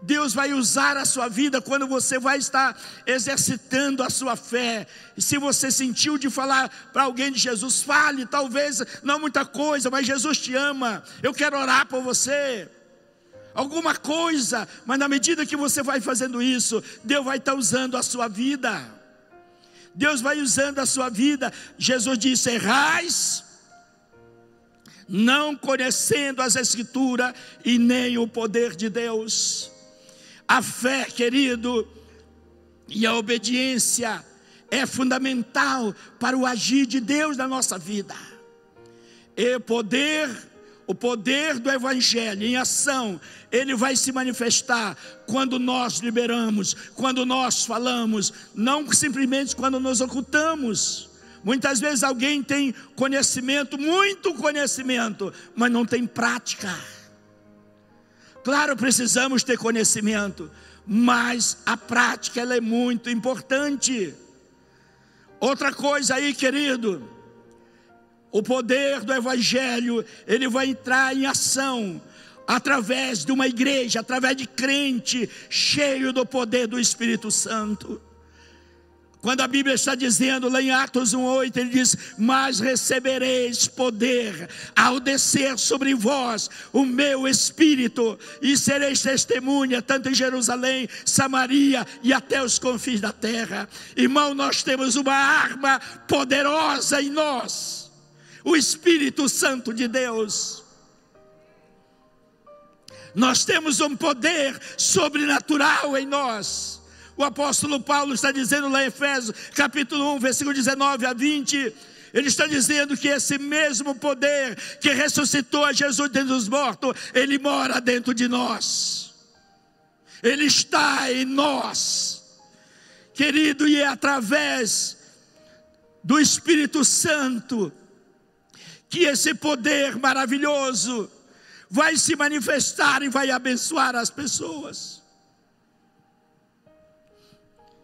Deus 0.02 0.34
vai 0.34 0.54
usar 0.54 0.96
a 0.96 1.04
sua 1.04 1.28
vida 1.28 1.60
quando 1.60 1.86
você 1.86 2.18
vai 2.20 2.38
estar 2.38 2.80
exercitando 3.06 4.02
a 4.04 4.10
sua 4.10 4.36
fé. 4.38 4.88
E 5.18 5.22
se 5.22 5.38
você 5.38 5.70
sentiu 5.72 6.18
de 6.18 6.30
falar 6.30 6.70
para 6.94 7.04
alguém 7.04 7.32
de 7.32 7.40
Jesus, 7.40 7.82
fale, 7.82 8.26
talvez 8.26 8.82
não 9.04 9.20
muita 9.20 9.44
coisa, 9.44 9.90
mas 9.90 10.06
Jesus 10.06 10.38
te 10.38 10.56
ama. 10.56 11.04
Eu 11.22 11.34
quero 11.34 11.58
orar 11.58 11.88
por 11.88 12.02
você. 12.02 12.70
Alguma 13.54 13.96
coisa, 13.96 14.70
mas 14.86 15.00
na 15.00 15.10
medida 15.10 15.46
que 15.46 15.58
você 15.58 15.82
vai 15.82 16.00
fazendo 16.00 16.42
isso, 16.42 16.82
Deus 17.04 17.26
vai 17.26 17.38
estar 17.38 17.56
usando 17.56 17.98
a 17.98 18.04
sua 18.04 18.30
vida. 18.30 18.80
Deus 19.94 20.22
vai 20.22 20.40
usando 20.40 20.80
a 20.80 20.86
sua 20.86 21.10
vida. 21.10 21.52
Jesus 21.78 22.18
disse: 22.18 22.52
errais 22.52 23.49
não 25.10 25.56
conhecendo 25.56 26.42
as 26.42 26.56
Escrituras 26.56 27.34
e 27.66 27.80
nem 27.80 28.18
o 28.18 28.28
poder 28.28 28.76
de 28.76 28.90
Deus. 28.90 29.72
A 30.48 30.62
fé, 30.62 31.06
querido, 31.06 31.88
e 32.88 33.06
a 33.06 33.16
obediência 33.16 34.24
é 34.70 34.86
fundamental 34.86 35.94
para 36.20 36.38
o 36.38 36.46
agir 36.46 36.86
de 36.86 37.00
Deus 37.00 37.36
na 37.36 37.48
nossa 37.48 37.78
vida. 37.78 38.16
E 39.36 39.56
o 39.56 39.60
poder, 39.60 40.30
o 40.86 40.94
poder 40.94 41.58
do 41.60 41.72
Evangelho 41.72 42.44
em 42.44 42.56
ação, 42.56 43.20
ele 43.52 43.76
vai 43.76 43.96
se 43.96 44.12
manifestar 44.12 44.96
quando 45.26 45.58
nós 45.58 46.00
liberamos, 46.00 46.76
quando 46.94 47.26
nós 47.26 47.66
falamos, 47.66 48.32
não 48.54 48.92
simplesmente 48.92 49.56
quando 49.56 49.80
nos 49.80 50.02
ocultamos. 50.02 51.09
Muitas 51.44 51.80
vezes 51.80 52.04
alguém 52.04 52.44
tem 52.44 52.74
conhecimento, 52.96 53.78
muito 53.78 54.34
conhecimento, 54.34 55.34
mas 55.56 55.72
não 55.72 55.86
tem 55.86 56.06
prática. 56.06 56.76
Claro, 58.44 58.76
precisamos 58.76 59.44
ter 59.44 59.58
conhecimento, 59.58 60.50
mas 60.86 61.58
a 61.66 61.78
prática 61.78 62.42
ela 62.42 62.56
é 62.56 62.62
muito 62.62 63.10
importante. 63.10 64.14
Outra 65.40 65.74
coisa 65.74 66.16
aí, 66.16 66.34
querido, 66.34 67.08
o 68.32 68.44
poder 68.44 69.02
do 69.02 69.14
evangelho, 69.14 70.06
ele 70.28 70.48
vai 70.48 70.68
entrar 70.68 71.16
em 71.16 71.26
ação 71.26 72.02
através 72.48 73.24
de 73.24 73.32
uma 73.32 73.48
igreja, 73.48 74.00
através 74.00 74.36
de 74.36 74.48
crente 74.48 75.30
cheio 75.50 76.12
do 76.12 76.26
poder 76.26 76.68
do 76.68 76.80
Espírito 76.80 77.30
Santo. 77.30 78.02
Quando 79.22 79.42
a 79.42 79.48
Bíblia 79.48 79.76
está 79.76 79.96
dizendo 79.96 80.48
lá 80.48 80.62
em 80.62 80.72
Atos 80.72 81.14
1,8, 81.14 81.58
ele 81.58 81.70
diz: 81.72 81.98
Mas 82.18 82.62
recebereis 82.62 83.68
poder 83.68 84.50
ao 84.74 84.98
descer 84.98 85.60
sobre 85.60 85.94
vós 85.94 86.50
o 86.72 86.86
meu 86.86 87.28
espírito, 87.28 88.18
e 88.42 88.56
sereis 88.56 89.02
testemunha, 89.02 89.82
tanto 89.82 90.08
em 90.08 90.14
Jerusalém, 90.14 90.88
Samaria 91.06 91.86
e 92.02 92.14
até 92.14 92.42
os 92.42 92.58
confins 92.58 93.02
da 93.02 93.12
terra. 93.12 93.68
Irmão, 93.98 94.34
nós 94.34 94.64
temos 94.64 94.96
uma 94.96 95.16
arma 95.16 95.80
poderosa 96.08 97.02
em 97.02 97.10
nós, 97.10 97.92
o 98.46 98.56
Espírito 98.56 99.28
Santo 99.28 99.74
de 99.74 99.90
Deus. 99.90 100.64
Nós 103.14 103.44
temos 103.44 103.82
um 103.82 103.98
poder 103.98 104.58
sobrenatural 104.78 105.98
em 105.98 106.06
nós. 106.06 106.79
O 107.20 107.24
apóstolo 107.26 107.82
Paulo 107.82 108.14
está 108.14 108.32
dizendo 108.32 108.70
lá 108.70 108.82
em 108.82 108.88
Efésios, 108.88 109.36
capítulo 109.54 110.16
1, 110.16 110.20
versículo 110.20 110.56
19 110.56 111.06
a 111.06 111.12
20. 111.12 111.76
Ele 112.14 112.28
está 112.30 112.48
dizendo 112.48 112.96
que 112.96 113.10
esse 113.10 113.38
mesmo 113.38 113.94
poder 113.94 114.56
que 114.80 114.94
ressuscitou 114.94 115.66
a 115.66 115.74
Jesus 115.74 116.10
dentre 116.12 116.32
os 116.32 116.48
mortos, 116.48 116.94
ele 117.14 117.38
mora 117.38 117.82
dentro 117.82 118.14
de 118.14 118.30
nós. 118.30 119.14
Ele 120.24 120.46
está 120.46 121.12
em 121.12 121.26
nós. 121.26 122.24
Querido, 123.14 123.68
e 123.68 123.82
é 123.82 123.86
através 123.86 124.96
do 126.02 126.22
Espírito 126.22 126.86
Santo 126.86 127.70
que 128.90 129.00
esse 129.00 129.34
poder 129.34 129.98
maravilhoso 129.98 131.12
vai 131.70 131.98
se 131.98 132.16
manifestar 132.16 133.04
e 133.04 133.10
vai 133.10 133.30
abençoar 133.30 133.94
as 133.94 134.10
pessoas. 134.10 134.99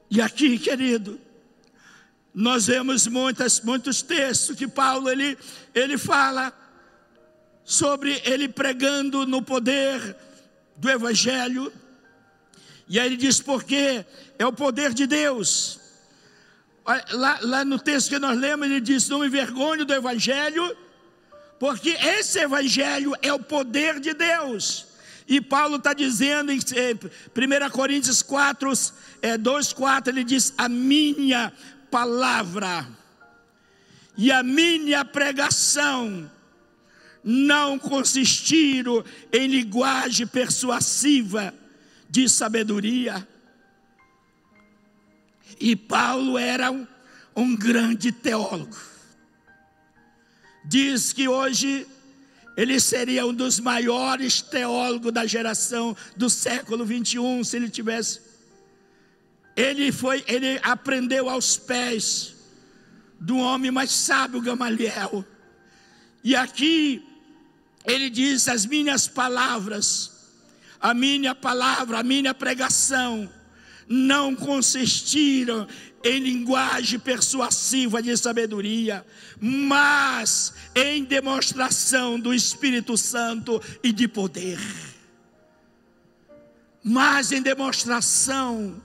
E 0.09 0.21
aqui, 0.21 0.57
querido, 0.59 1.19
nós 2.33 2.67
vemos 2.67 3.07
muitas, 3.07 3.61
muitos 3.61 4.01
textos 4.01 4.55
que 4.55 4.67
Paulo 4.67 5.09
ele, 5.09 5.37
ele 5.73 5.97
fala 5.97 6.53
sobre 7.63 8.21
ele 8.25 8.47
pregando 8.47 9.25
no 9.25 9.41
poder 9.41 10.15
do 10.75 10.89
Evangelho. 10.89 11.71
E 12.87 12.99
aí 12.99 13.07
ele 13.07 13.17
diz: 13.17 13.41
porque 13.41 14.05
é 14.37 14.45
o 14.45 14.53
poder 14.53 14.93
de 14.93 15.07
Deus. 15.07 15.79
Lá, 17.11 17.39
lá 17.41 17.65
no 17.65 17.79
texto 17.79 18.09
que 18.09 18.19
nós 18.19 18.37
lemos, 18.37 18.67
ele 18.67 18.79
diz: 18.79 19.09
não 19.09 19.19
me 19.19 19.27
envergonhe 19.27 19.85
do 19.85 19.93
Evangelho, 19.93 20.77
porque 21.59 21.89
esse 21.89 22.39
Evangelho 22.39 23.13
é 23.21 23.33
o 23.33 23.39
poder 23.39 23.99
de 23.99 24.13
Deus. 24.13 24.85
E 25.27 25.41
Paulo 25.41 25.77
está 25.77 25.93
dizendo 25.93 26.51
em 26.51 26.59
1 26.59 26.61
eh, 27.53 27.69
Coríntios 27.69 28.21
4, 28.21 28.71
é, 29.21 29.38
2, 29.38 29.73
4, 29.73 30.13
ele 30.13 30.23
diz: 30.23 30.53
A 30.57 30.69
minha 30.69 31.51
palavra 31.89 32.88
e 34.17 34.31
a 34.31 34.43
minha 34.43 35.03
pregação 35.03 36.29
não 37.23 37.79
consistiram 37.79 39.03
em 39.31 39.47
linguagem 39.47 40.27
persuasiva 40.27 41.53
de 42.07 42.29
sabedoria. 42.29 43.27
E 45.59 45.75
Paulo 45.75 46.38
era 46.38 46.71
um, 46.71 46.85
um 47.35 47.55
grande 47.55 48.11
teólogo. 48.11 48.77
Diz 50.63 51.11
que 51.11 51.27
hoje 51.27 51.88
ele 52.57 52.79
seria 52.79 53.25
um 53.25 53.33
dos 53.33 53.59
maiores 53.59 54.41
teólogos 54.41 55.11
da 55.11 55.25
geração 55.25 55.95
do 56.15 56.29
século 56.29 56.85
21, 56.85 57.43
se 57.43 57.57
ele 57.57 57.69
tivesse. 57.69 58.21
Ele 59.55 59.91
foi, 59.91 60.23
ele 60.27 60.59
aprendeu 60.63 61.29
aos 61.29 61.57
pés 61.57 62.35
do 63.19 63.37
homem 63.37 63.71
mais 63.71 63.91
sábio 63.91 64.41
Gamaliel. 64.41 65.25
E 66.23 66.35
aqui 66.35 67.05
ele 67.85 68.09
diz: 68.09 68.47
as 68.47 68.65
minhas 68.65 69.07
palavras, 69.07 70.11
a 70.79 70.93
minha 70.93 71.35
palavra, 71.35 71.99
a 71.99 72.03
minha 72.03 72.33
pregação, 72.33 73.29
não 73.87 74.35
consistiram 74.35 75.67
em 76.05 76.19
linguagem 76.19 76.99
persuasiva 76.99 77.99
de 77.99 78.15
sabedoria, 78.15 79.03
mas 79.41 80.53
em 80.75 81.03
demonstração 81.03 82.19
do 82.19 82.31
Espírito 82.31 82.95
Santo 82.95 83.59
e 83.83 83.91
de 83.91 84.07
poder. 84.07 84.59
Mas 86.83 87.31
em 87.31 87.41
demonstração 87.41 88.79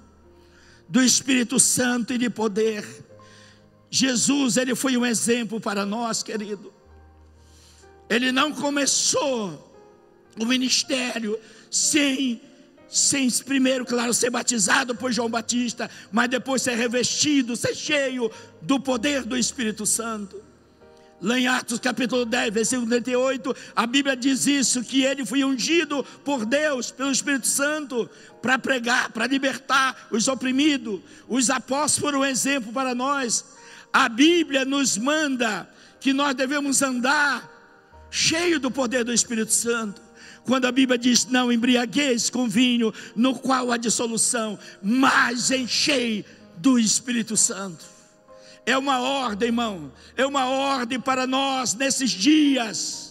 do 0.89 1.03
Espírito 1.03 1.61
Santo 1.61 2.15
e 2.15 2.19
de 2.19 2.31
poder. 2.31 2.87
Jesus, 3.91 4.57
ele 4.57 4.75
foi 4.75 4.97
um 4.97 5.05
exemplo 5.05 5.61
para 5.61 5.85
nós, 5.85 6.23
querido. 6.23 6.73
Ele 8.09 8.33
não 8.33 8.51
começou 8.51 9.71
o 10.39 10.47
ministério 10.47 11.39
sem 11.71 12.41
sem 12.91 13.31
primeiro, 13.31 13.87
claro, 13.87 14.13
ser 14.13 14.31
batizado 14.31 14.95
por 14.95 15.13
João 15.13 15.31
Batista, 15.31 15.89
mas 16.11 16.29
depois 16.29 16.61
ser 16.61 16.75
revestido, 16.75 17.57
ser 17.57 17.75
cheio 17.75 18.31
do 18.61 18.81
poder 18.81 19.23
do 19.23 19.37
Espírito 19.37 19.87
Santo. 19.87 20.43
Lá 21.23 21.39
em 21.39 21.47
Atos 21.47 21.79
capítulo 21.79 22.25
10, 22.25 22.53
versículo 22.53 22.89
38, 22.89 23.55
a 23.77 23.87
Bíblia 23.87 24.17
diz 24.17 24.47
isso: 24.47 24.83
que 24.83 25.05
ele 25.05 25.25
foi 25.25 25.45
ungido 25.45 26.03
por 26.25 26.47
Deus, 26.47 26.91
pelo 26.91 27.13
Espírito 27.13 27.47
Santo, 27.47 28.09
para 28.41 28.59
pregar, 28.59 29.13
para 29.13 29.27
libertar 29.27 30.09
os 30.11 30.27
oprimidos. 30.29 31.01
Os 31.29 31.51
apóstolos 31.51 31.99
foram 31.99 32.21
um 32.21 32.25
exemplo 32.25 32.73
para 32.73 32.95
nós. 32.95 33.45
A 33.93 34.09
Bíblia 34.09 34.65
nos 34.65 34.97
manda 34.97 35.69
que 36.01 36.15
nós 36.15 36.35
devemos 36.35 36.81
andar 36.81 37.49
cheio 38.11 38.59
do 38.59 38.71
poder 38.71 39.05
do 39.05 39.13
Espírito 39.13 39.53
Santo. 39.53 40.01
Quando 40.45 40.67
a 40.67 40.73
Bíblia 40.73 40.99
diz: 40.99 41.27
Não 41.27 41.53
embriagueis 41.53 42.31
com 42.31 42.49
vinho, 42.49 42.93
no 43.15 43.39
qual 43.39 43.71
há 43.71 43.77
dissolução, 43.77 44.59
mas 44.83 45.51
enchei 45.51 46.25
do 46.57 46.79
Espírito 46.79 47.37
Santo. 47.37 47.85
É 48.67 48.77
uma 48.77 49.01
ordem, 49.01 49.49
irmão, 49.49 49.93
é 50.17 50.25
uma 50.27 50.47
ordem 50.47 51.01
para 51.01 51.27
nós 51.27 51.75
nesses 51.75 52.11
dias. 52.11 53.11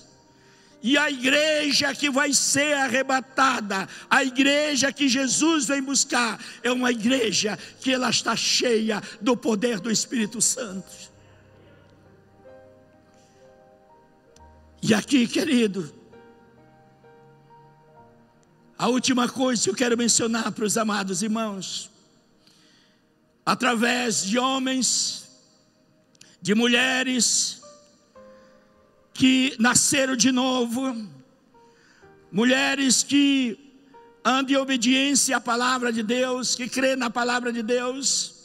E 0.82 0.98
a 0.98 1.10
igreja 1.12 1.94
que 1.94 2.10
vai 2.10 2.34
ser 2.34 2.74
arrebatada, 2.74 3.88
a 4.10 4.24
igreja 4.24 4.94
que 4.94 5.10
Jesus 5.10 5.65
vem 5.65 5.82
buscar, 5.82 6.39
é 6.63 6.72
uma 6.72 6.92
igreja 6.92 7.60
que 7.82 7.92
ela 7.92 8.10
está 8.10 8.36
cheia 8.36 9.02
do 9.20 9.36
poder 9.36 9.82
do 9.82 9.92
Espírito 9.92 10.39
Santo. 10.42 11.10
E 14.82 14.94
aqui, 14.94 15.28
querido, 15.28 15.94
a 18.80 18.88
última 18.88 19.28
coisa 19.28 19.62
que 19.62 19.70
eu 19.70 19.76
quero 19.76 19.98
mencionar 19.98 20.54
para 20.54 20.63
os 20.63 20.78
amados 20.78 21.22
irmãos, 21.22 21.92
através 23.46 24.24
de 24.24 24.39
homens, 24.39 25.28
de 26.42 26.56
mulheres 26.56 27.62
que 29.13 29.54
nasceram 29.60 30.15
de 30.15 30.32
novo, 30.32 30.96
mulheres 32.32 33.04
que 33.04 33.60
andam 34.24 34.56
em 34.56 34.58
obediência 34.58 35.36
à 35.36 35.42
palavra 35.42 35.92
de 35.92 36.02
Deus, 36.02 36.56
que 36.56 36.70
crê 36.70 36.96
na 36.96 37.10
palavra 37.10 37.52
de 37.52 37.62
Deus. 37.62 38.36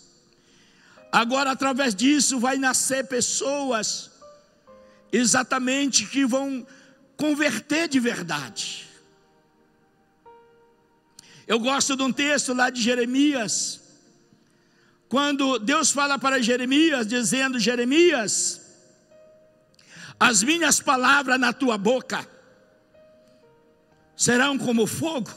Agora, 1.13 1.53
através 1.53 1.95
disso, 1.95 2.41
vai 2.41 2.57
nascer 2.57 3.07
pessoas 3.07 4.11
exatamente 5.13 6.07
que 6.07 6.27
vão 6.27 6.67
converter 7.17 7.87
de 7.87 8.01
verdade. 8.01 8.94
Eu 11.47 11.59
gosto 11.59 11.97
de 11.97 12.03
um 12.03 12.13
texto 12.13 12.55
lá 12.55 12.71
de 12.71 12.81
Jeremias, 12.81 13.81
quando 15.09 15.59
Deus 15.59 15.91
fala 15.91 16.19
para 16.19 16.43
Jeremias, 16.43 17.07
dizendo: 17.07 17.59
Jeremias, 17.59 18.63
as 20.19 20.43
minhas 20.43 20.81
palavras 20.81 21.39
na 21.39 21.53
tua 21.53 21.77
boca 21.77 22.27
serão 24.17 24.57
como 24.57 24.87
fogo, 24.87 25.31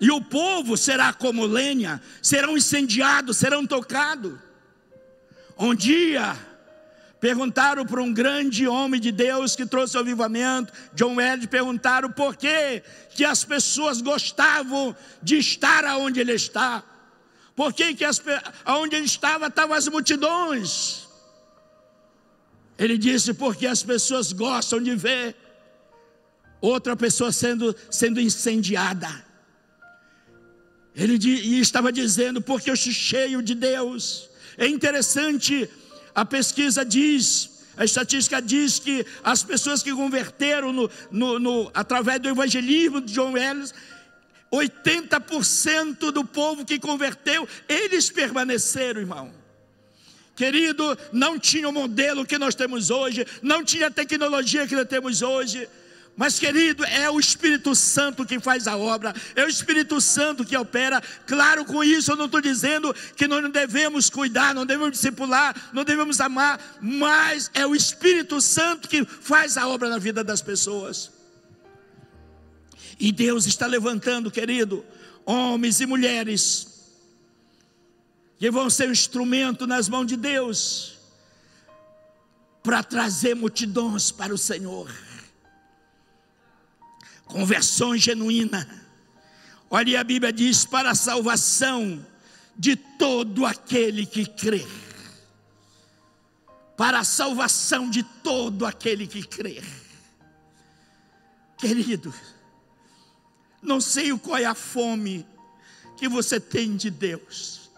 e 0.00 0.10
o 0.10 0.22
povo 0.22 0.76
será 0.76 1.12
como 1.12 1.44
lenha, 1.44 2.00
serão 2.22 2.56
incendiados, 2.56 3.36
serão 3.36 3.66
tocados. 3.66 4.38
Um 5.58 5.74
dia, 5.74 6.36
Perguntaram 7.20 7.84
para 7.84 8.00
um 8.00 8.12
grande 8.12 8.68
homem 8.68 9.00
de 9.00 9.10
Deus 9.10 9.56
que 9.56 9.66
trouxe 9.66 9.96
o 9.96 10.00
avivamento, 10.00 10.72
John 10.94 11.16
Wesley, 11.16 11.48
perguntaram 11.48 12.10
por 12.10 12.36
que, 12.36 12.82
que 13.10 13.24
as 13.24 13.42
pessoas 13.42 14.00
gostavam 14.00 14.94
de 15.20 15.36
estar 15.36 15.84
aonde 15.84 16.20
ele 16.20 16.32
está. 16.32 16.84
Por 17.56 17.72
que, 17.72 17.92
que 17.92 18.04
as, 18.04 18.22
aonde 18.64 18.94
ele 18.94 19.06
estava 19.06 19.48
estavam 19.48 19.76
as 19.76 19.88
multidões? 19.88 21.08
Ele 22.78 22.96
disse, 22.96 23.34
porque 23.34 23.66
as 23.66 23.82
pessoas 23.82 24.32
gostam 24.32 24.80
de 24.80 24.94
ver 24.94 25.34
outra 26.60 26.94
pessoa 26.94 27.32
sendo, 27.32 27.74
sendo 27.90 28.20
incendiada. 28.20 29.26
Ele 30.94 31.14
estava 31.58 31.92
dizendo, 31.92 32.40
porque 32.40 32.70
eu 32.70 32.74
estou 32.74 32.92
cheio 32.92 33.42
de 33.42 33.56
Deus. 33.56 34.30
É 34.56 34.68
interessante 34.68 35.68
a 36.20 36.24
pesquisa 36.24 36.84
diz, 36.84 37.48
a 37.76 37.84
estatística 37.84 38.42
diz 38.42 38.80
que 38.80 39.06
as 39.22 39.44
pessoas 39.44 39.84
que 39.84 39.92
converteram 39.92 40.72
no, 40.72 40.90
no, 41.12 41.38
no 41.38 41.70
através 41.72 42.18
do 42.18 42.28
evangelismo 42.28 43.00
de 43.00 43.12
John 43.12 43.36
Ellis, 43.38 43.72
80% 44.52 46.10
do 46.10 46.24
povo 46.24 46.64
que 46.64 46.80
converteu, 46.80 47.46
eles 47.68 48.10
permaneceram, 48.10 49.00
irmão. 49.00 49.32
Querido, 50.34 50.98
não 51.12 51.38
tinha 51.38 51.68
o 51.68 51.72
modelo 51.72 52.26
que 52.26 52.36
nós 52.36 52.56
temos 52.56 52.90
hoje, 52.90 53.24
não 53.40 53.64
tinha 53.64 53.86
a 53.86 53.90
tecnologia 53.90 54.66
que 54.66 54.74
nós 54.74 54.88
temos 54.88 55.22
hoje, 55.22 55.68
mas, 56.18 56.36
querido, 56.36 56.84
é 56.84 57.08
o 57.08 57.20
Espírito 57.20 57.76
Santo 57.76 58.26
que 58.26 58.40
faz 58.40 58.66
a 58.66 58.76
obra, 58.76 59.14
é 59.36 59.44
o 59.44 59.48
Espírito 59.48 60.00
Santo 60.00 60.44
que 60.44 60.56
opera. 60.56 61.00
Claro, 61.24 61.64
com 61.64 61.84
isso 61.84 62.10
eu 62.10 62.16
não 62.16 62.24
estou 62.24 62.40
dizendo 62.40 62.92
que 63.14 63.28
nós 63.28 63.40
não 63.40 63.48
devemos 63.48 64.10
cuidar, 64.10 64.52
não 64.52 64.66
devemos 64.66 64.94
discipular, 64.94 65.70
não 65.72 65.84
devemos 65.84 66.20
amar, 66.20 66.60
mas 66.82 67.52
é 67.54 67.64
o 67.64 67.72
Espírito 67.72 68.40
Santo 68.40 68.88
que 68.88 69.04
faz 69.04 69.56
a 69.56 69.68
obra 69.68 69.88
na 69.88 69.98
vida 69.98 70.24
das 70.24 70.42
pessoas. 70.42 71.12
E 72.98 73.12
Deus 73.12 73.46
está 73.46 73.68
levantando, 73.68 74.28
querido, 74.28 74.84
homens 75.24 75.80
e 75.80 75.86
mulheres, 75.86 76.66
que 78.40 78.50
vão 78.50 78.68
ser 78.68 78.88
um 78.88 78.92
instrumento 78.92 79.68
nas 79.68 79.88
mãos 79.88 80.06
de 80.06 80.16
Deus, 80.16 80.98
para 82.60 82.82
trazer 82.82 83.36
multidões 83.36 84.10
para 84.10 84.34
o 84.34 84.38
Senhor 84.38 84.90
conversão 87.28 87.96
genuína. 87.96 88.66
Olha, 89.70 90.00
a 90.00 90.04
Bíblia 90.04 90.32
diz: 90.32 90.64
para 90.64 90.90
a 90.90 90.94
salvação 90.94 92.04
de 92.56 92.74
todo 92.74 93.46
aquele 93.46 94.04
que 94.04 94.26
crê. 94.26 94.66
Para 96.76 97.00
a 97.00 97.04
salvação 97.04 97.90
de 97.90 98.02
todo 98.02 98.64
aquele 98.64 99.06
que 99.06 99.22
crê. 99.22 99.62
Querido, 101.56 102.14
Não 103.60 103.80
sei 103.80 104.16
qual 104.16 104.38
é 104.38 104.44
a 104.44 104.54
fome 104.54 105.26
que 105.96 106.08
você 106.08 106.38
tem 106.38 106.76
de 106.76 106.90
Deus. 106.90 107.68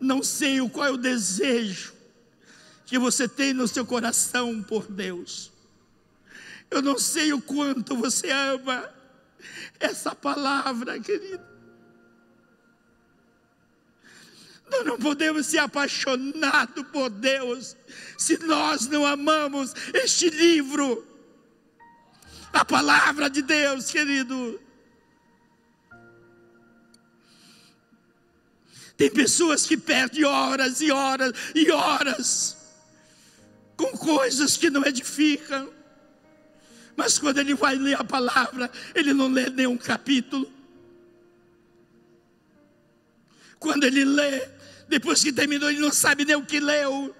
Não 0.00 0.22
sei 0.22 0.66
qual 0.68 0.86
é 0.86 0.90
o 0.90 0.96
desejo 0.96 1.92
que 2.86 2.98
você 2.98 3.28
tem 3.28 3.52
no 3.52 3.66
seu 3.66 3.84
coração 3.84 4.62
por 4.62 4.86
Deus. 4.86 5.50
Eu 6.74 6.82
não 6.82 6.98
sei 6.98 7.32
o 7.32 7.40
quanto 7.40 7.96
você 7.96 8.30
ama 8.30 8.92
essa 9.78 10.12
palavra, 10.12 10.98
querido. 10.98 11.44
Nós 14.68 14.84
não 14.84 14.98
podemos 14.98 15.46
ser 15.46 15.58
apaixonados 15.58 16.84
por 16.88 17.10
Deus 17.10 17.76
se 18.18 18.38
nós 18.38 18.88
não 18.88 19.06
amamos 19.06 19.72
este 19.92 20.28
livro, 20.30 21.06
a 22.52 22.64
palavra 22.64 23.30
de 23.30 23.42
Deus, 23.42 23.90
querido. 23.90 24.60
Tem 28.96 29.10
pessoas 29.10 29.64
que 29.66 29.76
perdem 29.76 30.24
horas 30.24 30.80
e 30.80 30.90
horas 30.90 31.32
e 31.54 31.70
horas 31.70 32.56
com 33.76 33.96
coisas 33.96 34.56
que 34.56 34.70
não 34.70 34.84
edificam. 34.84 35.73
Mas 36.96 37.18
quando 37.18 37.38
ele 37.38 37.54
vai 37.54 37.76
ler 37.76 38.00
a 38.00 38.04
palavra, 38.04 38.70
ele 38.94 39.12
não 39.12 39.28
lê 39.28 39.50
nenhum 39.50 39.76
capítulo. 39.76 40.50
Quando 43.58 43.84
ele 43.84 44.04
lê, 44.04 44.48
depois 44.88 45.22
que 45.22 45.32
terminou, 45.32 45.70
ele 45.70 45.80
não 45.80 45.92
sabe 45.92 46.24
nem 46.24 46.36
o 46.36 46.44
que 46.44 46.60
leu. 46.60 47.14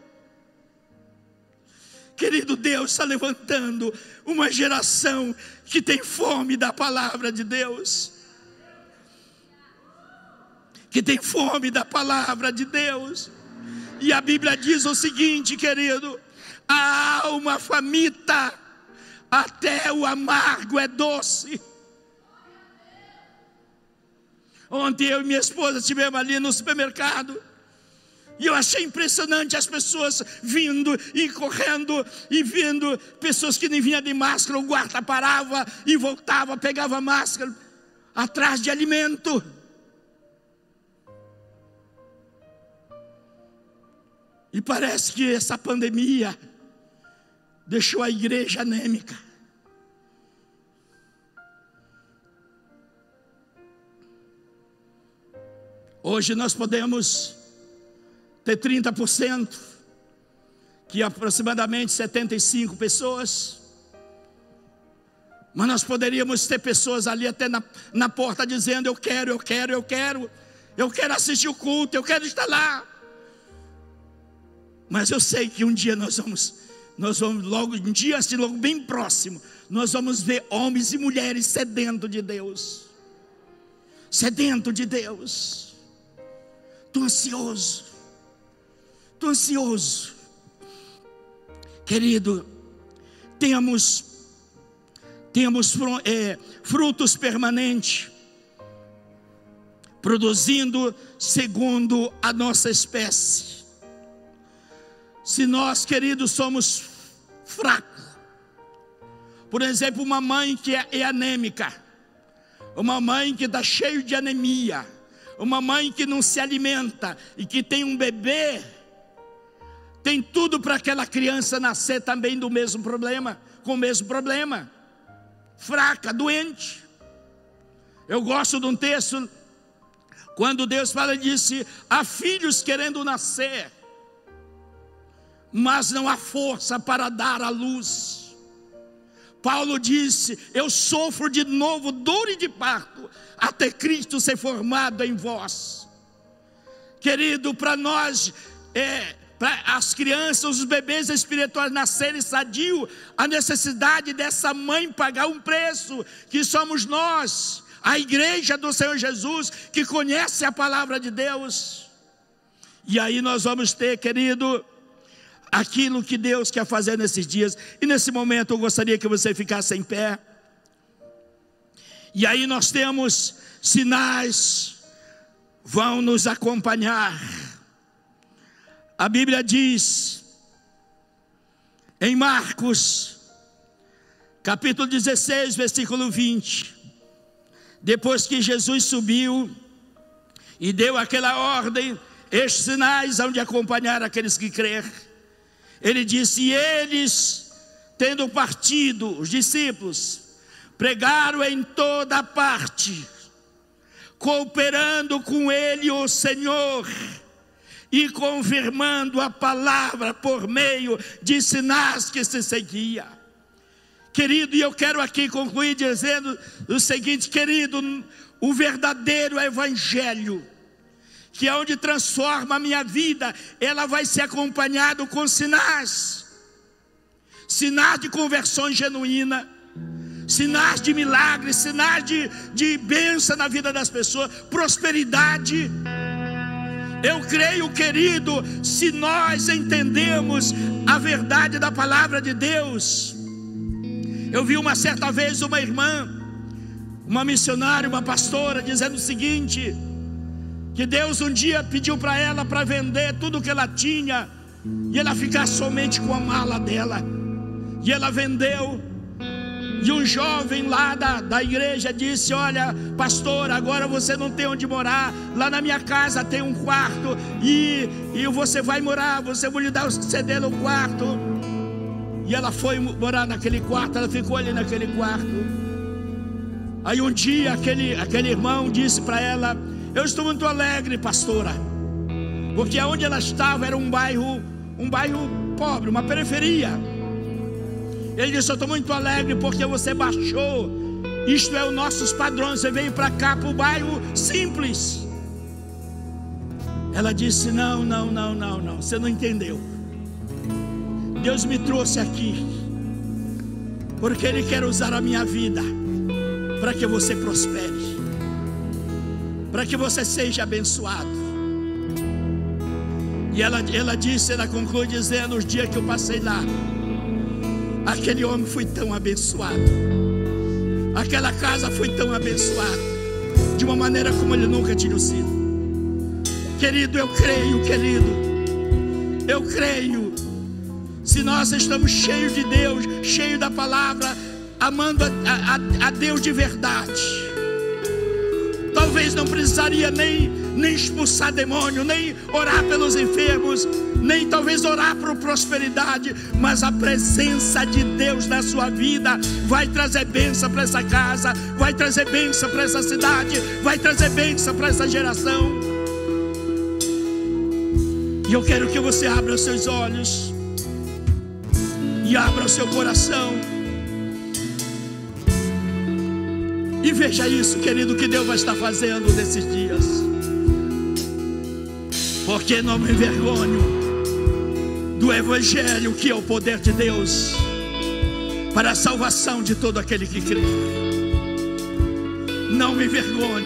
Querido 2.17 2.57
Deus 2.57 2.93
está 2.93 3.05
levantando 3.05 3.93
uma 4.25 4.51
geração 4.51 5.35
que 5.65 5.83
tem 5.83 6.03
fome 6.03 6.57
da 6.57 6.73
palavra 6.73 7.33
de 7.33 7.43
Deus 7.43 8.15
que 10.95 11.03
tem 11.03 11.19
fome 11.21 11.73
da 11.73 11.85
palavra 11.85 12.53
de 12.53 12.65
Deus. 12.65 13.29
E 14.01 14.13
a 14.13 14.21
Bíblia 14.21 14.57
diz 14.57 14.85
o 14.85 14.95
seguinte, 14.95 15.57
querido: 15.57 16.21
a 16.69 17.27
alma 17.27 17.59
faminta, 17.59 18.55
até 19.41 19.93
o 19.93 20.07
amargo 20.07 20.79
é 20.79 20.87
doce. 20.87 21.61
Ontem 24.71 25.09
eu 25.09 25.21
e 25.23 25.25
minha 25.25 25.41
esposa 25.41 25.79
estivemos 25.79 26.19
ali 26.19 26.39
no 26.39 26.53
supermercado. 26.53 27.41
E 28.39 28.47
eu 28.47 28.55
achei 28.55 28.83
impressionante 28.83 29.57
as 29.57 29.67
pessoas 29.67 30.23
vindo 30.43 30.99
e 31.15 31.29
correndo 31.29 32.05
e 32.31 32.43
vindo, 32.43 32.99
pessoas 33.21 33.57
que 33.57 33.69
nem 33.69 33.81
vinham 33.81 34.01
de 34.01 34.13
máscara, 34.13 34.59
o 34.59 34.63
guarda 34.63 35.01
parava 35.01 35.65
e 35.87 35.97
voltava, 35.97 36.57
pegava 36.57 37.01
máscara, 37.01 37.55
atrás 38.15 38.61
de 38.61 38.71
alimento. 38.71 39.43
E 44.53 44.61
parece 44.61 45.13
que 45.13 45.33
essa 45.33 45.57
pandemia 45.57 46.37
deixou 47.67 48.03
a 48.03 48.11
igreja 48.11 48.63
anêmica. 48.63 49.24
Hoje 56.07 56.35
nós 56.35 56.53
podemos 56.53 57.35
ter 58.45 58.59
30%, 58.59 59.59
que 60.87 61.01
é 61.01 61.05
aproximadamente 61.07 61.93
75 61.93 62.77
pessoas. 62.77 63.59
Mas 65.55 65.67
nós 65.67 65.83
poderíamos 65.83 66.47
ter 66.47 66.59
pessoas 66.59 67.07
ali 67.07 67.27
até 67.27 67.49
na, 67.49 67.65
na 67.95 68.11
porta 68.11 68.47
dizendo: 68.47 68.87
Eu 68.87 68.95
quero, 68.95 69.31
eu 69.31 69.39
quero, 69.39 69.73
eu 69.73 69.83
quero, 69.83 70.31
eu 70.77 70.91
quero 70.91 71.15
assistir 71.15 71.49
o 71.49 71.55
culto, 71.55 71.97
eu 71.97 72.03
quero 72.03 72.27
estar 72.27 72.45
lá. 72.45 72.87
Mas 74.91 75.11
eu 75.11 75.19
sei 75.19 75.49
que 75.49 75.65
um 75.65 75.73
dia 75.73 75.97
nós 75.97 76.19
vamos, 76.19 76.55
nós 76.99 77.19
vamos 77.19 77.45
logo, 77.45 77.77
um 77.77 77.93
dia 77.93 78.19
assim, 78.19 78.37
logo 78.37 78.59
bem 78.59 78.79
próximo, 78.79 79.41
nós 79.71 79.93
vamos 79.95 80.21
ver 80.21 80.45
homens 80.51 80.93
e 80.93 80.99
mulheres 80.99 81.47
sedento 81.47 82.07
de 82.07 82.21
Deus. 82.21 82.83
Sedento 84.11 84.71
de 84.71 84.85
Deus. 84.85 85.74
Estou 86.95 87.03
ansioso. 87.03 87.85
Estou 89.15 89.31
ansioso. 89.31 90.15
Querido, 91.85 92.47
temos 93.37 94.05
temos 95.33 95.77
é, 96.05 96.39
frutos 96.63 97.17
permanentes, 97.17 98.13
produzindo 100.01 100.95
segundo 101.19 102.15
a 102.23 102.33
nossa 102.33 102.71
espécie. 102.71 103.65
Se 105.25 105.49
nós, 105.49 105.85
queridos, 105.85 106.31
somos 106.31 106.85
fracos, 107.45 108.05
por 109.51 109.63
exemplo, 109.63 110.01
uma 110.01 110.21
mãe 110.21 110.57
que 110.57 110.77
é, 110.77 110.87
é 110.93 111.03
anêmica, 111.03 111.75
uma 112.77 113.01
mãe 113.01 113.35
que 113.35 113.47
está 113.47 113.65
cheio 113.65 114.01
de 114.05 114.15
anemia, 114.15 114.94
uma 115.39 115.61
mãe 115.61 115.93
que 115.93 116.07
não 116.07 116.23
se 116.23 116.41
alimenta 116.41 117.17
e 117.37 117.45
que 117.45 117.63
tem 117.63 117.85
um 117.85 117.97
bebê, 117.97 118.63
tem 120.03 120.23
tudo 120.23 120.61
para 120.61 120.77
aquela 120.77 121.07
criança 121.07 121.59
nascer 121.59 122.03
também 122.03 122.39
do 122.39 122.51
mesmo 122.51 122.83
problema, 122.83 123.41
com 123.63 123.75
o 123.75 123.79
mesmo 123.79 124.07
problema, 124.07 124.71
fraca, 125.57 126.13
doente. 126.13 126.85
Eu 128.07 128.21
gosto 128.21 128.61
de 128.61 128.67
um 128.67 128.77
texto, 128.77 129.29
quando 130.37 130.67
Deus 130.67 130.93
fala, 130.93 131.17
disse: 131.17 131.67
há 131.89 132.05
filhos 132.05 132.63
querendo 132.63 133.03
nascer, 133.03 133.73
mas 135.51 135.91
não 135.91 136.09
há 136.09 136.17
força 136.17 136.79
para 136.79 137.09
dar 137.09 137.41
a 137.41 137.49
luz. 137.49 138.35
Paulo 139.43 139.79
disse: 139.79 140.39
Eu 140.53 140.69
sofro 140.69 141.31
de 141.31 141.45
novo 141.45 141.93
dor 141.93 142.29
e 142.29 142.37
de 142.37 142.49
parto, 142.49 142.94
até 143.37 143.71
Cristo 143.71 144.21
ser 144.21 144.37
formado 144.37 145.03
em 145.05 145.15
vós. 145.15 145.87
Querido, 147.01 147.55
para 147.55 147.77
nós, 147.77 148.33
é, 148.75 149.15
para 149.39 149.61
as 149.67 149.93
crianças, 149.93 150.59
os 150.59 150.65
bebês 150.65 151.09
espirituais 151.11 151.71
nascerem 151.71 152.23
sadio, 152.23 152.89
a 153.17 153.29
necessidade 153.29 154.13
dessa 154.13 154.55
mãe 154.55 154.91
pagar 154.91 155.27
um 155.27 155.41
preço, 155.41 156.05
que 156.31 156.45
somos 156.45 156.87
nós, 156.87 157.63
a 157.83 157.99
igreja 157.99 158.57
do 158.57 158.73
Senhor 158.73 158.97
Jesus, 158.97 159.51
que 159.73 159.85
conhece 159.85 160.45
a 160.45 160.53
palavra 160.53 160.99
de 160.99 161.11
Deus. 161.11 161.91
E 162.87 162.99
aí 162.99 163.21
nós 163.21 163.45
vamos 163.45 163.73
ter, 163.73 163.99
querido, 163.99 164.65
aquilo 165.51 166.03
que 166.03 166.19
Deus 166.19 166.51
quer 166.51 166.65
fazer 166.65 166.99
nesses 166.99 167.27
dias. 167.27 167.57
E 167.81 167.87
nesse 167.87 168.11
momento 168.11 168.55
eu 168.55 168.59
gostaria 168.59 168.99
que 168.99 169.07
você 169.07 169.35
ficasse 169.35 169.75
em 169.75 169.83
pé. 169.83 170.19
E 172.15 172.25
aí 172.25 172.47
nós 172.47 172.71
temos 172.71 173.35
sinais 173.61 174.77
vão 175.65 176.03
nos 176.03 176.27
acompanhar. 176.27 177.19
A 178.97 179.09
Bíblia 179.09 179.43
diz 179.43 180.23
em 182.01 182.15
Marcos, 182.15 183.17
capítulo 184.43 184.87
16, 184.87 185.57
versículo 185.57 186.11
20, 186.11 186.75
depois 187.83 188.27
que 188.27 188.43
Jesus 188.43 188.85
subiu 188.85 189.51
e 190.61 190.73
deu 190.73 190.97
aquela 190.97 191.37
ordem, 191.57 191.99
estes 192.31 192.65
sinais 192.65 193.19
hão 193.19 193.33
de 193.33 193.41
acompanhar 193.41 194.03
aqueles 194.03 194.39
que 194.39 194.51
crerem. 194.51 194.93
Ele 195.81 196.05
disse: 196.05 196.43
e 196.43 196.55
eles, 196.55 197.53
tendo 197.99 198.29
partido, 198.29 199.19
os 199.19 199.29
discípulos, 199.29 200.24
pregaram 200.77 201.43
em 201.43 201.63
toda 201.63 202.23
parte, 202.23 203.07
cooperando 204.19 205.21
com 205.21 205.51
ele 205.51 205.91
o 205.91 206.09
Senhor 206.09 206.87
e 207.91 208.09
confirmando 208.09 209.21
a 209.21 209.31
palavra 209.31 210.13
por 210.13 210.49
meio 210.49 210.99
de 211.23 211.41
sinais 211.41 212.11
que 212.11 212.25
se 212.25 212.43
seguia. 212.43 213.07
Querido, 214.13 214.55
e 214.55 214.61
eu 214.61 214.73
quero 214.73 215.01
aqui 215.01 215.29
concluir 215.29 215.75
dizendo 215.75 216.39
o 216.69 216.79
seguinte, 216.79 217.29
querido, 217.29 217.83
o 218.41 218.53
verdadeiro 218.53 219.39
evangelho 219.39 220.55
que 221.35 221.49
é 221.49 221.55
onde 221.55 221.77
transforma 221.77 222.55
a 222.55 222.61
minha 222.61 222.85
vida, 222.85 223.35
ela 223.61 223.87
vai 223.87 224.07
ser 224.07 224.23
acompanhada 224.23 225.05
com 225.05 225.27
sinais, 225.27 226.25
sinais 227.49 227.99
de 227.99 228.09
conversão 228.09 228.71
genuína, 228.71 229.49
sinais 230.27 230.81
de 230.81 230.95
milagres, 230.95 231.57
sinais 231.57 232.05
de, 232.05 232.31
de 232.55 232.79
bênção 232.79 233.37
na 233.37 233.49
vida 233.49 233.73
das 233.73 233.89
pessoas, 233.89 234.31
prosperidade. 234.51 235.71
Eu 237.03 237.21
creio, 237.21 237.69
querido, 237.71 238.43
se 238.63 238.91
nós 238.91 239.49
entendemos 239.49 240.55
a 240.87 240.99
verdade 240.99 241.59
da 241.59 241.71
palavra 241.71 242.21
de 242.21 242.33
Deus. 242.33 243.15
Eu 244.33 244.45
vi 244.45 244.57
uma 244.57 244.75
certa 244.75 245.13
vez 245.13 245.43
uma 245.43 245.61
irmã 245.61 246.15
uma 247.07 247.25
missionária, 247.25 247.89
uma 247.89 248.03
pastora, 248.03 248.63
dizendo 248.63 248.95
o 248.95 248.99
seguinte: 248.99 249.75
que 250.75 250.87
Deus 250.87 251.21
um 251.21 251.31
dia 251.31 251.63
pediu 251.63 251.97
para 251.99 252.19
ela 252.19 252.45
para 252.45 252.65
vender 252.65 253.15
tudo 253.15 253.41
que 253.41 253.51
ela 253.51 253.69
tinha 253.69 254.29
e 254.93 254.99
ela 254.99 255.15
ficar 255.15 255.47
somente 255.47 256.01
com 256.01 256.15
a 256.15 256.21
mala 256.21 256.59
dela. 256.59 257.03
E 257.83 257.93
ela 257.93 258.11
vendeu. 258.11 258.94
E 259.83 259.93
um 259.93 260.05
jovem 260.05 260.69
lá 260.69 260.95
da, 260.95 261.21
da 261.21 261.43
igreja 261.43 261.93
disse: 261.93 262.33
Olha, 262.33 262.75
pastor, 262.97 263.51
agora 263.51 263.87
você 263.87 264.17
não 264.17 264.31
tem 264.31 264.47
onde 264.47 264.67
morar. 264.67 265.13
Lá 265.37 265.51
na 265.51 265.61
minha 265.61 265.81
casa 265.81 266.25
tem 266.25 266.43
um 266.43 266.55
quarto. 266.55 267.17
E, 267.43 267.89
e 268.15 268.27
você 268.27 268.63
vai 268.63 268.81
morar. 268.81 269.23
Você 269.23 269.49
vai 269.49 269.65
lhe 269.65 269.71
dar 269.71 269.91
ceder 269.91 270.41
no 270.41 270.51
quarto. 270.51 271.05
E 272.27 272.35
ela 272.35 272.51
foi 272.51 272.79
morar 272.79 273.27
naquele 273.27 273.61
quarto. 273.61 273.99
Ela 273.99 274.09
ficou 274.09 274.37
ali 274.37 274.53
naquele 274.53 274.87
quarto. 274.89 275.65
Aí 276.85 277.01
um 277.01 277.11
dia 277.11 277.55
aquele, 277.55 277.95
aquele 277.95 278.31
irmão 278.31 278.71
disse 278.71 279.01
para 279.01 279.21
ela: 279.21 279.57
Eu 279.95 280.05
estou 280.05 280.25
muito 280.25 280.47
alegre, 280.47 280.97
pastora. 280.97 281.53
Porque 282.55 282.81
onde 282.81 283.05
ela 283.05 283.19
estava 283.19 283.67
era 283.67 283.77
um 283.77 283.91
bairro, 283.91 284.41
um 284.79 284.89
bairro 284.89 285.29
pobre, 285.57 285.91
uma 285.91 286.03
periferia. 286.03 286.71
Ele 288.17 288.33
disse: 288.33 288.51
Eu 288.51 288.55
estou 288.55 288.69
muito 288.69 288.93
alegre 288.93 289.35
porque 289.37 289.65
você 289.67 289.93
baixou. 289.93 290.71
Isto 291.27 291.57
é 291.57 291.67
os 291.67 291.75
nossos 291.75 292.13
padrões. 292.13 292.61
Você 292.61 292.71
veio 292.71 292.93
para 292.93 293.11
cá, 293.11 293.37
para 293.37 293.49
o 293.49 293.55
bairro 293.55 294.01
simples. 294.15 295.07
Ela 296.95 297.13
disse: 297.13 297.51
Não, 297.51 297.85
não, 297.85 298.07
não, 298.11 298.35
não, 298.35 298.59
não. 298.59 298.77
Você 298.77 298.99
não 298.99 299.09
entendeu. 299.09 299.61
Deus 301.23 301.45
me 301.45 301.59
trouxe 301.59 301.99
aqui. 301.99 302.47
Porque 303.99 304.27
Ele 304.27 304.43
quer 304.43 304.65
usar 304.65 304.93
a 304.93 305.01
minha 305.01 305.25
vida 305.25 305.63
para 306.61 306.73
que 306.73 306.87
você 306.87 307.15
prospere, 307.17 307.99
para 309.51 309.67
que 309.67 309.77
você 309.77 310.05
seja 310.05 310.43
abençoado. 310.43 311.25
E 313.35 313.43
ela, 313.43 313.61
ela 313.73 313.97
disse, 313.97 314.33
ela 314.33 314.47
conclui 314.47 314.87
dizendo: 314.87 315.37
Os 315.37 315.45
dias 315.45 315.69
que 315.69 315.77
eu 315.77 315.83
passei 315.83 316.21
lá, 316.21 316.43
Aquele 317.87 318.25
homem 318.25 318.47
foi 318.47 318.65
tão 318.65 318.95
abençoado. 318.95 319.61
Aquela 320.95 321.33
casa 321.33 321.71
foi 321.71 321.89
tão 321.91 322.13
abençoada. 322.13 322.95
De 323.57 323.65
uma 323.65 323.77
maneira 323.77 324.13
como 324.13 324.35
ele 324.35 324.47
nunca 324.47 324.75
tinha 324.75 324.99
sido. 324.99 325.29
Querido, 326.59 326.99
eu 326.99 327.09
creio, 327.09 327.63
querido. 327.63 328.07
Eu 329.29 329.43
creio. 329.43 330.13
Se 331.05 331.23
nós 331.23 331.53
estamos 331.53 331.91
cheios 331.91 332.35
de 332.35 332.45
Deus, 332.45 332.85
cheios 333.03 333.39
da 333.39 333.51
palavra, 333.51 334.17
amando 334.59 335.05
a, 335.05 335.09
a, 335.09 335.89
a 335.89 335.91
Deus 335.91 336.21
de 336.23 336.33
verdade. 336.33 337.03
Talvez 338.73 339.15
não 339.15 339.27
precisaria 339.27 339.91
nem, 339.91 340.31
nem 340.55 340.75
expulsar 340.75 341.33
demônio, 341.33 341.85
nem 341.85 342.15
orar 342.33 342.65
pelos 342.65 342.97
enfermos, 342.97 343.67
nem 344.01 344.29
talvez 344.29 344.65
orar 344.65 344.95
por 344.97 345.17
prosperidade, 345.17 346.15
mas 346.39 346.63
a 346.63 346.71
presença 346.71 347.65
de 347.65 347.83
Deus 347.83 348.27
na 348.27 348.43
sua 348.43 348.71
vida 348.71 349.19
vai 349.47 349.67
trazer 349.67 350.05
bênção 350.05 350.51
para 350.51 350.63
essa 350.63 350.83
casa, 350.83 351.33
vai 351.57 351.73
trazer 351.73 352.09
bênção 352.11 352.49
para 352.51 352.63
essa 352.63 352.83
cidade, 352.83 353.41
vai 353.63 353.79
trazer 353.79 354.11
bênção 354.11 354.55
para 354.55 354.69
essa 354.69 354.89
geração. 354.89 355.61
E 358.29 358.33
eu 358.33 358.43
quero 358.43 358.69
que 358.69 358.81
você 358.81 359.07
abra 359.07 359.35
os 359.35 359.43
seus 359.43 359.67
olhos 359.67 360.33
e 362.07 362.17
abra 362.17 362.45
o 362.45 362.49
seu 362.49 362.67
coração. 362.69 363.35
E 366.83 366.93
veja 366.93 367.27
isso, 367.27 367.59
querido, 367.61 367.97
que 367.97 368.07
Deus 368.07 368.27
vai 368.27 368.37
estar 368.37 368.55
fazendo 368.55 369.11
nesses 369.15 369.51
dias. 369.51 370.14
Porque 372.27 372.63
não 372.63 372.79
me 372.79 372.91
envergonho 372.91 373.61
do 374.99 375.13
Evangelho, 375.13 375.93
que 375.93 376.11
é 376.11 376.15
o 376.15 376.23
poder 376.23 376.59
de 376.59 376.73
Deus 376.73 377.35
para 378.55 378.71
a 378.71 378.75
salvação 378.75 379.43
de 379.43 379.55
todo 379.55 379.79
aquele 379.79 380.07
que 380.07 380.23
crê. 380.23 380.41
Não 382.51 382.75
me 382.75 382.87
envergonhe, 382.87 383.45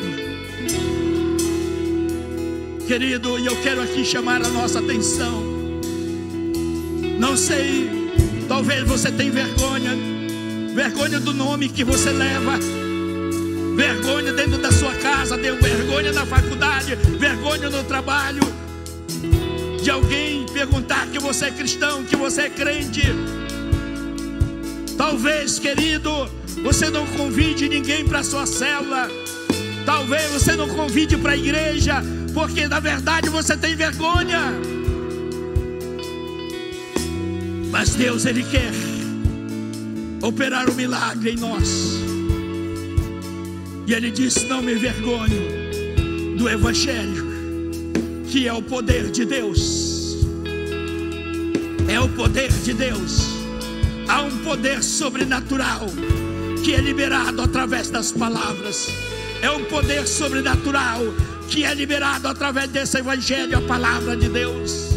querido, 2.87 3.39
e 3.39 3.47
eu 3.47 3.57
quero 3.63 3.83
aqui 3.83 4.05
chamar 4.05 4.43
a 4.45 4.49
nossa 4.49 4.79
atenção. 4.79 5.43
Não 7.19 7.37
sei, 7.37 7.91
talvez 8.47 8.87
você 8.87 9.11
tenha 9.11 9.33
vergonha, 9.33 9.97
vergonha 10.75 11.19
do 11.19 11.33
nome 11.33 11.69
que 11.69 11.83
você 11.83 12.11
leva, 12.11 12.59
vergonha 13.75 14.33
dentro 14.33 14.59
da 14.59 14.71
sua 14.71 14.95
casa, 14.95 15.37
vergonha 15.37 16.13
na 16.13 16.25
faculdade, 16.25 16.95
vergonha 17.19 17.71
no 17.71 17.83
trabalho 17.83 18.58
de 19.89 19.93
alguém 19.93 20.45
perguntar 20.53 21.07
que 21.07 21.19
você 21.19 21.47
é 21.47 21.51
cristão, 21.51 22.05
que 22.05 22.15
você 22.15 22.43
é 22.43 22.51
crente. 22.51 23.01
Talvez, 24.99 25.59
querido, 25.59 26.11
você 26.63 26.91
não 26.91 27.07
convide 27.07 27.71
ninguém 27.71 28.05
para 28.05 28.23
sua 28.23 28.45
célula. 28.45 29.09
Talvez 29.87 30.31
você 30.31 30.55
não 30.55 30.69
convide 30.69 31.17
para 31.17 31.33
a 31.33 31.37
igreja, 31.39 32.03
porque 32.35 32.69
na 32.69 32.79
verdade 32.81 33.31
você 33.31 33.57
tem 33.57 33.75
vergonha. 33.77 34.53
Mas 37.71 37.95
Deus 37.95 38.27
ele 38.27 38.43
quer 38.43 38.71
operar 40.21 40.69
um 40.69 40.75
milagre 40.75 41.31
em 41.31 41.37
nós. 41.37 41.95
E 43.87 43.95
ele 43.95 44.11
disse: 44.11 44.45
"Não 44.49 44.61
me 44.61 44.75
envergonho 44.75 46.37
do 46.37 46.47
evangelho, 46.47 47.28
que 48.31 48.47
é 48.47 48.53
o 48.53 48.63
poder 48.63 49.11
de 49.11 49.25
Deus. 49.25 50.19
É 51.89 51.99
o 51.99 52.09
poder 52.11 52.53
de 52.53 52.75
Deus. 52.75 53.27
Há 54.07 54.23
um 54.23 54.39
poder 54.39 54.83
sobrenatural 54.83 55.87
que 56.63 56.75
é 56.75 56.79
liberado 56.79 57.41
através 57.41 57.89
das 57.89 58.13
palavras. 58.13 58.91
É 59.41 59.51
um 59.51 59.65
poder 59.65 60.07
sobrenatural 60.07 61.01
que 61.49 61.65
é 61.65 61.73
liberado 61.73 62.29
através 62.29 62.69
desse 62.69 62.99
evangelho, 62.99 63.57
a 63.57 63.63
palavra 63.63 64.15
de 64.15 64.29
Deus. 64.29 64.91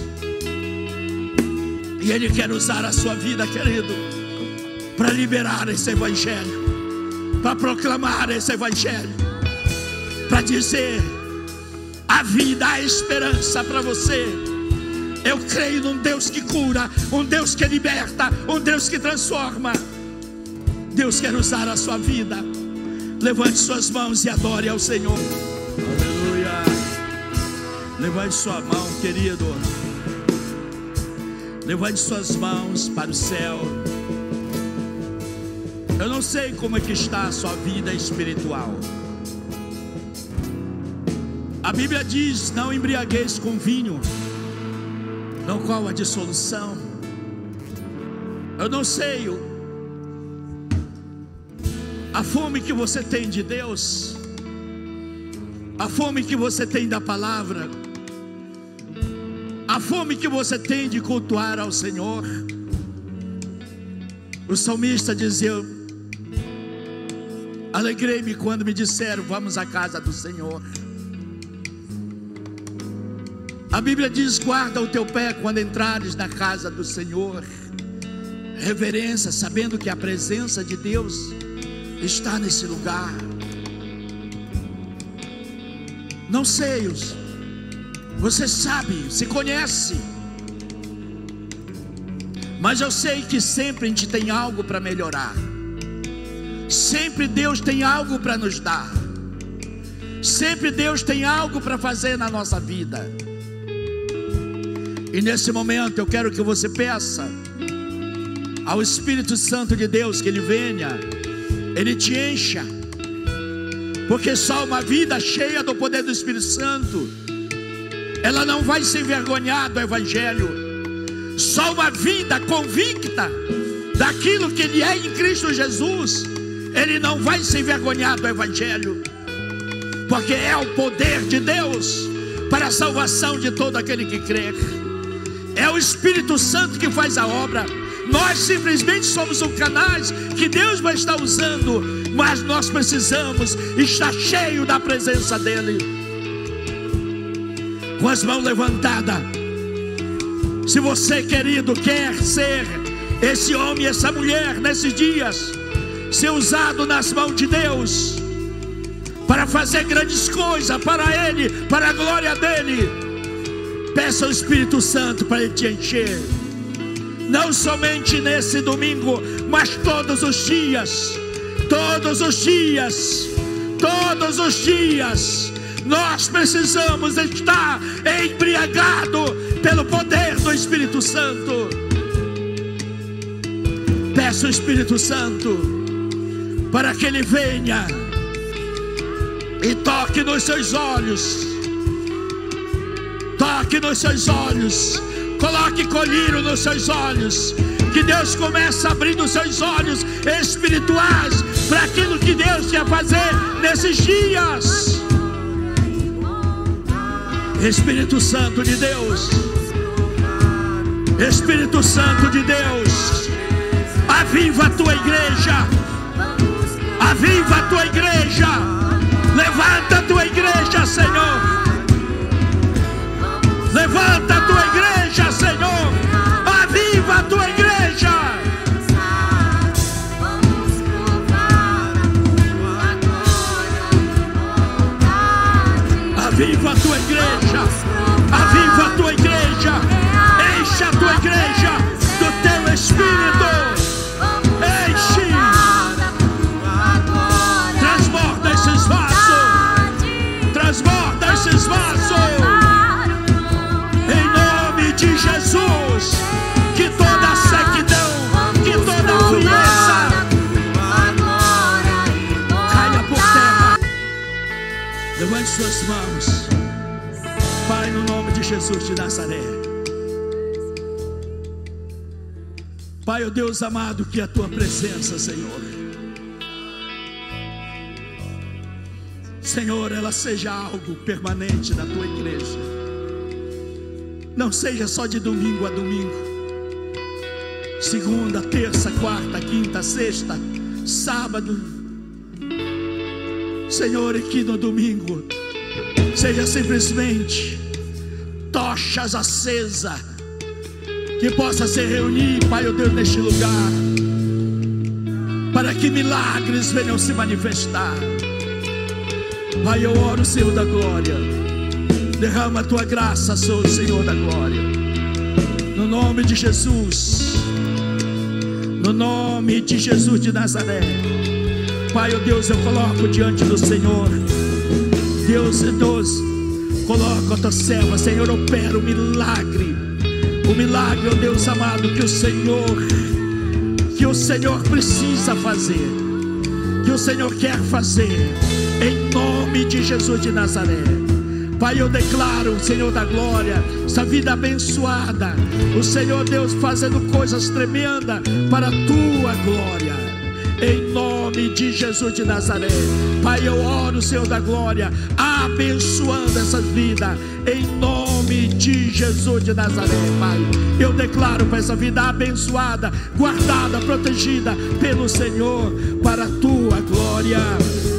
E 2.01 2.11
Ele 2.11 2.29
quer 2.29 2.51
usar 2.51 2.83
a 2.83 2.91
sua 2.91 3.15
vida, 3.15 3.47
querido, 3.47 3.93
para 4.97 5.11
liberar 5.11 5.69
esse 5.69 5.91
evangelho, 5.91 7.39
para 7.41 7.55
proclamar 7.55 8.29
esse 8.29 8.51
evangelho, 8.51 9.15
para 10.27 10.41
dizer 10.41 11.01
vida, 12.23 12.67
a 12.67 12.81
esperança 12.81 13.63
para 13.63 13.81
você. 13.81 14.25
Eu 15.23 15.37
creio 15.39 15.81
num 15.81 15.97
Deus 15.97 16.29
que 16.29 16.41
cura, 16.41 16.89
um 17.11 17.23
Deus 17.23 17.53
que 17.53 17.65
liberta, 17.65 18.31
um 18.47 18.59
Deus 18.59 18.89
que 18.89 18.97
transforma. 18.97 19.73
Deus 20.93 21.19
quer 21.19 21.33
usar 21.35 21.67
a 21.67 21.77
sua 21.77 21.97
vida. 21.97 22.37
Levante 23.21 23.57
suas 23.57 23.89
mãos 23.89 24.25
e 24.25 24.29
adore 24.29 24.67
ao 24.67 24.79
Senhor. 24.79 25.17
Aleluia. 25.77 26.51
Levante 27.99 28.33
sua 28.33 28.59
mão, 28.61 28.87
querido. 28.99 29.45
Levante 31.65 31.99
suas 31.99 32.35
mãos 32.35 32.89
para 32.89 33.11
o 33.11 33.13
céu. 33.13 33.59
Eu 35.99 36.09
não 36.09 36.21
sei 36.21 36.51
como 36.53 36.77
é 36.77 36.79
que 36.79 36.93
está 36.93 37.23
a 37.27 37.31
sua 37.31 37.55
vida 37.57 37.93
espiritual. 37.93 38.73
A 41.71 41.73
Bíblia 41.73 42.03
diz: 42.03 42.51
não 42.51 42.73
embriagueis 42.73 43.39
com 43.39 43.57
vinho, 43.57 44.01
no 45.47 45.61
qual 45.61 45.87
a 45.87 45.93
dissolução. 45.93 46.77
Eu 48.59 48.67
não 48.67 48.83
sei 48.83 49.29
a 52.13 52.23
fome 52.25 52.59
que 52.59 52.73
você 52.73 53.01
tem 53.01 53.29
de 53.29 53.41
Deus, 53.41 54.17
a 55.79 55.87
fome 55.87 56.25
que 56.25 56.35
você 56.35 56.67
tem 56.67 56.89
da 56.89 56.99
palavra, 56.99 57.69
a 59.65 59.79
fome 59.79 60.17
que 60.17 60.27
você 60.27 60.59
tem 60.59 60.89
de 60.89 60.99
cultuar 60.99 61.57
ao 61.57 61.71
Senhor. 61.71 62.25
O 64.45 64.57
salmista 64.57 65.15
dizia: 65.15 65.53
Alegrei-me 67.71 68.35
quando 68.35 68.65
me 68.65 68.73
disseram: 68.73 69.23
Vamos 69.23 69.57
à 69.57 69.65
casa 69.65 70.01
do 70.01 70.11
Senhor. 70.11 70.61
A 73.71 73.79
Bíblia 73.79 74.09
diz: 74.09 74.37
guarda 74.37 74.81
o 74.81 74.87
teu 74.87 75.05
pé 75.05 75.33
quando 75.33 75.59
entrares 75.59 76.13
na 76.15 76.27
casa 76.27 76.69
do 76.69 76.83
Senhor. 76.83 77.43
Reverência, 78.57 79.31
sabendo 79.31 79.77
que 79.77 79.89
a 79.89 79.95
presença 79.95 80.63
de 80.63 80.75
Deus 80.75 81.15
está 82.01 82.37
nesse 82.37 82.65
lugar. 82.65 83.13
Não 86.29 86.45
sei, 86.45 86.87
você 88.19 88.47
sabe, 88.47 89.11
se 89.11 89.25
conhece, 89.25 89.99
mas 92.59 92.79
eu 92.79 92.91
sei 92.91 93.23
que 93.23 93.41
sempre 93.41 93.85
a 93.85 93.89
gente 93.89 94.07
tem 94.07 94.29
algo 94.29 94.63
para 94.63 94.79
melhorar. 94.79 95.33
Sempre 96.69 97.27
Deus 97.27 97.59
tem 97.59 97.83
algo 97.83 98.19
para 98.19 98.37
nos 98.37 98.59
dar. 98.59 98.91
Sempre 100.21 100.71
Deus 100.71 101.01
tem 101.01 101.23
algo 101.23 101.59
para 101.59 101.77
fazer 101.77 102.17
na 102.17 102.29
nossa 102.29 102.59
vida. 102.59 103.30
E 105.13 105.21
nesse 105.21 105.51
momento 105.51 105.99
eu 105.99 106.05
quero 106.05 106.31
que 106.31 106.41
você 106.41 106.69
peça 106.69 107.29
ao 108.65 108.81
Espírito 108.81 109.35
Santo 109.35 109.75
de 109.75 109.87
Deus 109.87 110.21
que 110.21 110.29
ele 110.29 110.39
venha, 110.39 110.89
ele 111.75 111.95
te 111.95 112.13
encha. 112.13 112.63
Porque 114.07 114.35
só 114.35 114.63
uma 114.63 114.81
vida 114.81 115.19
cheia 115.19 115.61
do 115.61 115.75
poder 115.75 116.03
do 116.03 116.11
Espírito 116.11 116.45
Santo, 116.45 117.09
ela 118.23 118.45
não 118.45 118.61
vai 118.61 118.83
se 118.83 118.99
envergonhar 118.99 119.69
do 119.69 119.79
Evangelho. 119.79 120.49
Só 121.37 121.73
uma 121.73 121.91
vida 121.91 122.39
convicta 122.41 123.29
daquilo 123.97 124.49
que 124.51 124.61
ele 124.61 124.81
é 124.81 124.95
em 124.95 125.11
Cristo 125.11 125.53
Jesus, 125.53 126.23
ele 126.73 126.99
não 126.99 127.19
vai 127.19 127.43
se 127.43 127.59
envergonhar 127.59 128.19
do 128.19 128.27
Evangelho, 128.27 129.01
porque 130.07 130.33
é 130.33 130.55
o 130.55 130.73
poder 130.73 131.21
de 131.23 131.39
Deus 131.39 132.07
para 132.49 132.67
a 132.67 132.71
salvação 132.71 133.39
de 133.39 133.51
todo 133.51 133.75
aquele 133.75 134.05
que 134.05 134.19
crê. 134.19 134.53
É 135.55 135.69
o 135.69 135.77
Espírito 135.77 136.37
Santo 136.37 136.79
que 136.79 136.89
faz 136.89 137.17
a 137.17 137.27
obra. 137.27 137.65
Nós 138.11 138.37
simplesmente 138.37 139.05
somos 139.05 139.41
um 139.41 139.51
canais 139.55 140.11
que 140.37 140.49
Deus 140.49 140.79
vai 140.79 140.95
estar 140.95 141.21
usando, 141.21 141.81
mas 142.13 142.41
nós 142.43 142.69
precisamos 142.69 143.53
estar 143.77 144.13
cheio 144.13 144.65
da 144.65 144.79
presença 144.79 145.37
dEle. 145.39 145.77
Com 147.99 148.09
as 148.09 148.23
mãos 148.23 148.43
levantadas. 148.43 149.21
Se 150.67 150.79
você, 150.79 151.23
querido, 151.23 151.73
quer 151.73 152.15
ser 152.15 152.65
esse 153.21 153.53
homem, 153.55 153.85
essa 153.85 154.11
mulher, 154.11 154.59
nesses 154.59 154.93
dias, 154.93 155.51
ser 156.11 156.31
usado 156.31 156.85
nas 156.85 157.13
mãos 157.13 157.35
de 157.35 157.47
Deus, 157.47 158.15
para 159.27 159.47
fazer 159.47 159.83
grandes 159.85 160.27
coisas 160.27 160.83
para 160.83 161.29
Ele, 161.29 161.49
para 161.67 161.89
a 161.89 161.93
glória 161.93 162.35
dEle, 162.35 163.10
peça 163.93 164.25
ao 164.25 164.31
Espírito 164.31 164.81
Santo 164.81 165.25
para 165.25 165.43
Ele 165.43 165.53
te 165.53 165.67
encher, 165.67 166.19
não 167.29 167.51
somente 167.51 168.19
nesse 168.19 168.61
domingo, 168.61 169.21
mas 169.49 169.69
todos 169.83 170.23
os 170.23 170.45
dias, 170.45 171.13
todos 171.69 172.21
os 172.21 172.35
dias, 172.43 173.29
todos 173.79 174.39
os 174.39 174.53
dias, 174.63 175.53
nós 175.85 176.27
precisamos 176.27 177.17
estar 177.17 177.81
embriagado 178.05 179.35
pelo 179.61 179.85
poder 179.85 180.35
do 180.39 180.53
Espírito 180.53 181.01
Santo. 181.01 181.69
Peço 184.15 184.47
o 184.47 184.49
Espírito 184.49 184.97
Santo 184.97 185.57
para 186.71 186.93
que 186.93 187.05
Ele 187.05 187.21
venha 187.23 187.85
e 189.61 189.75
toque 189.75 190.23
nos 190.23 190.43
seus 190.43 190.73
olhos. 190.73 191.50
Toque 193.41 193.79
nos 193.79 193.97
seus 193.97 194.27
olhos. 194.27 195.01
Coloque 195.39 195.87
colírio 195.87 196.43
nos 196.43 196.59
seus 196.59 196.87
olhos. 196.89 197.55
Que 197.91 198.03
Deus 198.03 198.35
comece 198.35 198.85
abrindo 198.85 199.27
seus 199.27 199.63
olhos 199.63 200.05
espirituais 200.39 201.41
para 201.67 201.81
aquilo 201.85 202.19
que 202.19 202.35
Deus 202.35 202.69
quer 202.69 202.85
fazer 202.85 203.33
nesses 203.59 203.97
dias. 203.97 205.01
Espírito 207.59 208.21
Santo 208.21 208.61
de 208.61 208.75
Deus. 208.75 209.31
Espírito 211.17 211.81
Santo 211.81 212.29
de 212.29 212.43
Deus. 212.43 213.27
Aviva 214.07 214.67
a 214.67 214.69
tua 214.69 214.93
igreja. 214.93 215.67
Aviva 216.99 217.55
a 217.55 217.61
tua 217.69 217.85
igreja. 217.87 218.49
Levanta 219.35 219.97
a 219.97 220.01
tua 220.03 220.27
igreja, 220.27 220.85
Senhor. 220.85 221.60
Levanta 223.73 224.37
a 224.37 224.41
tua 224.41 224.65
igreja, 224.67 225.31
Senhor. 225.31 226.00
Suas 265.61 265.83
mãos. 265.83 266.25
Pai, 267.67 267.91
no 267.91 268.03
nome 268.03 268.31
de 268.31 268.41
Jesus 268.41 268.87
de 268.87 268.95
Nazaré. 268.95 269.41
Pai, 273.05 273.23
ó 273.23 273.29
Deus 273.29 273.61
amado, 273.61 274.03
que 274.05 274.19
a 274.19 274.27
tua 274.27 274.47
presença, 274.47 275.19
Senhor. 275.19 275.61
Senhor, 279.39 279.91
ela 279.91 280.11
seja 280.11 280.51
algo 280.51 280.95
permanente 280.95 281.75
na 281.75 281.85
tua 281.85 282.07
igreja. 282.07 282.57
Não 284.35 284.51
seja 284.51 284.87
só 284.87 285.05
de 285.05 285.19
domingo 285.19 285.67
a 285.67 285.69
domingo. 285.69 286.31
Segunda, 287.79 288.41
terça, 288.41 288.89
quarta, 288.99 289.39
quinta, 289.39 289.83
sexta, 289.83 290.35
sábado. 290.87 291.59
Senhor, 293.69 294.15
e 294.15 294.21
que 294.23 294.43
no 294.43 294.57
domingo 294.57 295.40
seja 296.15 296.45
simplesmente 296.45 297.59
tochas 298.51 299.15
acesas 299.15 300.11
que 301.19 301.29
possa 301.31 301.67
se 301.67 301.85
reunir, 301.85 302.39
Pai, 302.49 302.67
oh 302.67 302.73
Deus, 302.73 302.91
neste 302.93 303.19
lugar, 303.19 303.71
para 305.53 305.73
que 305.73 305.89
milagres 305.89 306.71
venham 306.71 306.97
se 306.97 307.13
manifestar. 307.13 307.93
Pai, 309.63 309.85
eu 309.85 309.95
oro, 309.99 310.25
Senhor 310.25 310.51
da 310.51 310.63
glória, 310.63 311.15
derrama 312.19 312.61
a 312.61 312.63
tua 312.63 312.83
graça, 312.83 313.35
sou 313.35 313.61
o 313.61 313.67
Senhor 313.67 314.03
da 314.03 314.13
glória, 314.13 314.61
no 315.75 315.87
nome 315.87 316.23
de 316.23 316.35
Jesus, 316.35 317.35
no 318.83 318.91
nome 318.91 319.61
de 319.61 319.77
Jesus 319.77 320.19
de 320.19 320.31
Nazaré. 320.31 320.81
Pai, 321.93 322.15
oh 322.15 322.19
Deus, 322.19 322.49
eu 322.49 322.57
coloco 322.63 323.07
diante 323.07 323.43
do 323.43 323.57
Senhor, 323.57 324.07
Deus 325.31 325.61
idoso, 325.61 326.21
coloco 326.85 327.33
a 327.33 327.37
tua 327.37 327.53
serva, 327.53 327.97
Senhor, 327.97 328.29
opera 328.29 328.77
o 328.77 328.81
milagre, 328.81 329.73
o 330.45 330.53
milagre, 330.53 331.07
oh 331.09 331.15
Deus 331.15 331.47
amado, 331.47 331.87
que 331.93 332.03
o 332.03 332.07
Senhor, 332.07 332.75
que 333.97 334.05
o 334.05 334.13
Senhor 334.13 334.61
precisa 334.63 335.33
fazer, 335.37 335.87
que 336.83 336.91
o 336.91 336.97
Senhor 336.97 337.33
quer 337.35 337.57
fazer, 337.57 338.29
em 338.81 339.09
nome 339.13 339.63
de 339.63 339.81
Jesus 339.81 340.19
de 340.19 340.33
Nazaré. 340.33 340.83
Pai, 341.57 341.79
eu 341.79 341.87
declaro, 341.87 342.59
Senhor 342.59 342.91
da 342.91 343.05
glória, 343.05 343.63
essa 343.85 344.03
vida 344.03 344.33
abençoada, 344.33 345.33
o 345.79 345.81
Senhor 345.81 346.25
Deus 346.25 346.53
fazendo 346.55 346.99
coisas 347.09 347.47
tremendas 347.47 348.19
para 348.49 348.67
a 348.67 348.71
tua 348.71 349.33
glória 349.45 349.90
em 350.61 350.91
nome 350.91 351.49
de 351.53 351.71
Jesus 351.71 352.13
de 352.13 352.23
Nazaré. 352.23 352.67
Pai, 353.23 353.47
eu 353.47 353.59
oro, 353.63 354.01
Senhor 354.01 354.27
da 354.27 354.39
glória, 354.39 354.91
abençoando 355.17 356.37
essas 356.37 356.63
vidas, 356.65 357.17
em 357.51 357.65
nome 357.77 358.47
de 358.49 358.91
Jesus 358.91 359.43
de 359.43 359.53
Nazaré, 359.53 359.89
Pai. 360.19 360.39
Eu 360.79 360.93
declaro 360.93 361.45
para 361.47 361.59
essa 361.59 361.75
vida 361.75 362.03
abençoada, 362.03 362.91
guardada, 363.17 363.79
protegida 363.79 364.55
pelo 364.79 365.09
Senhor, 365.09 365.73
para 366.03 366.25
a 366.25 366.29
tua 366.29 366.79
glória, 366.81 367.39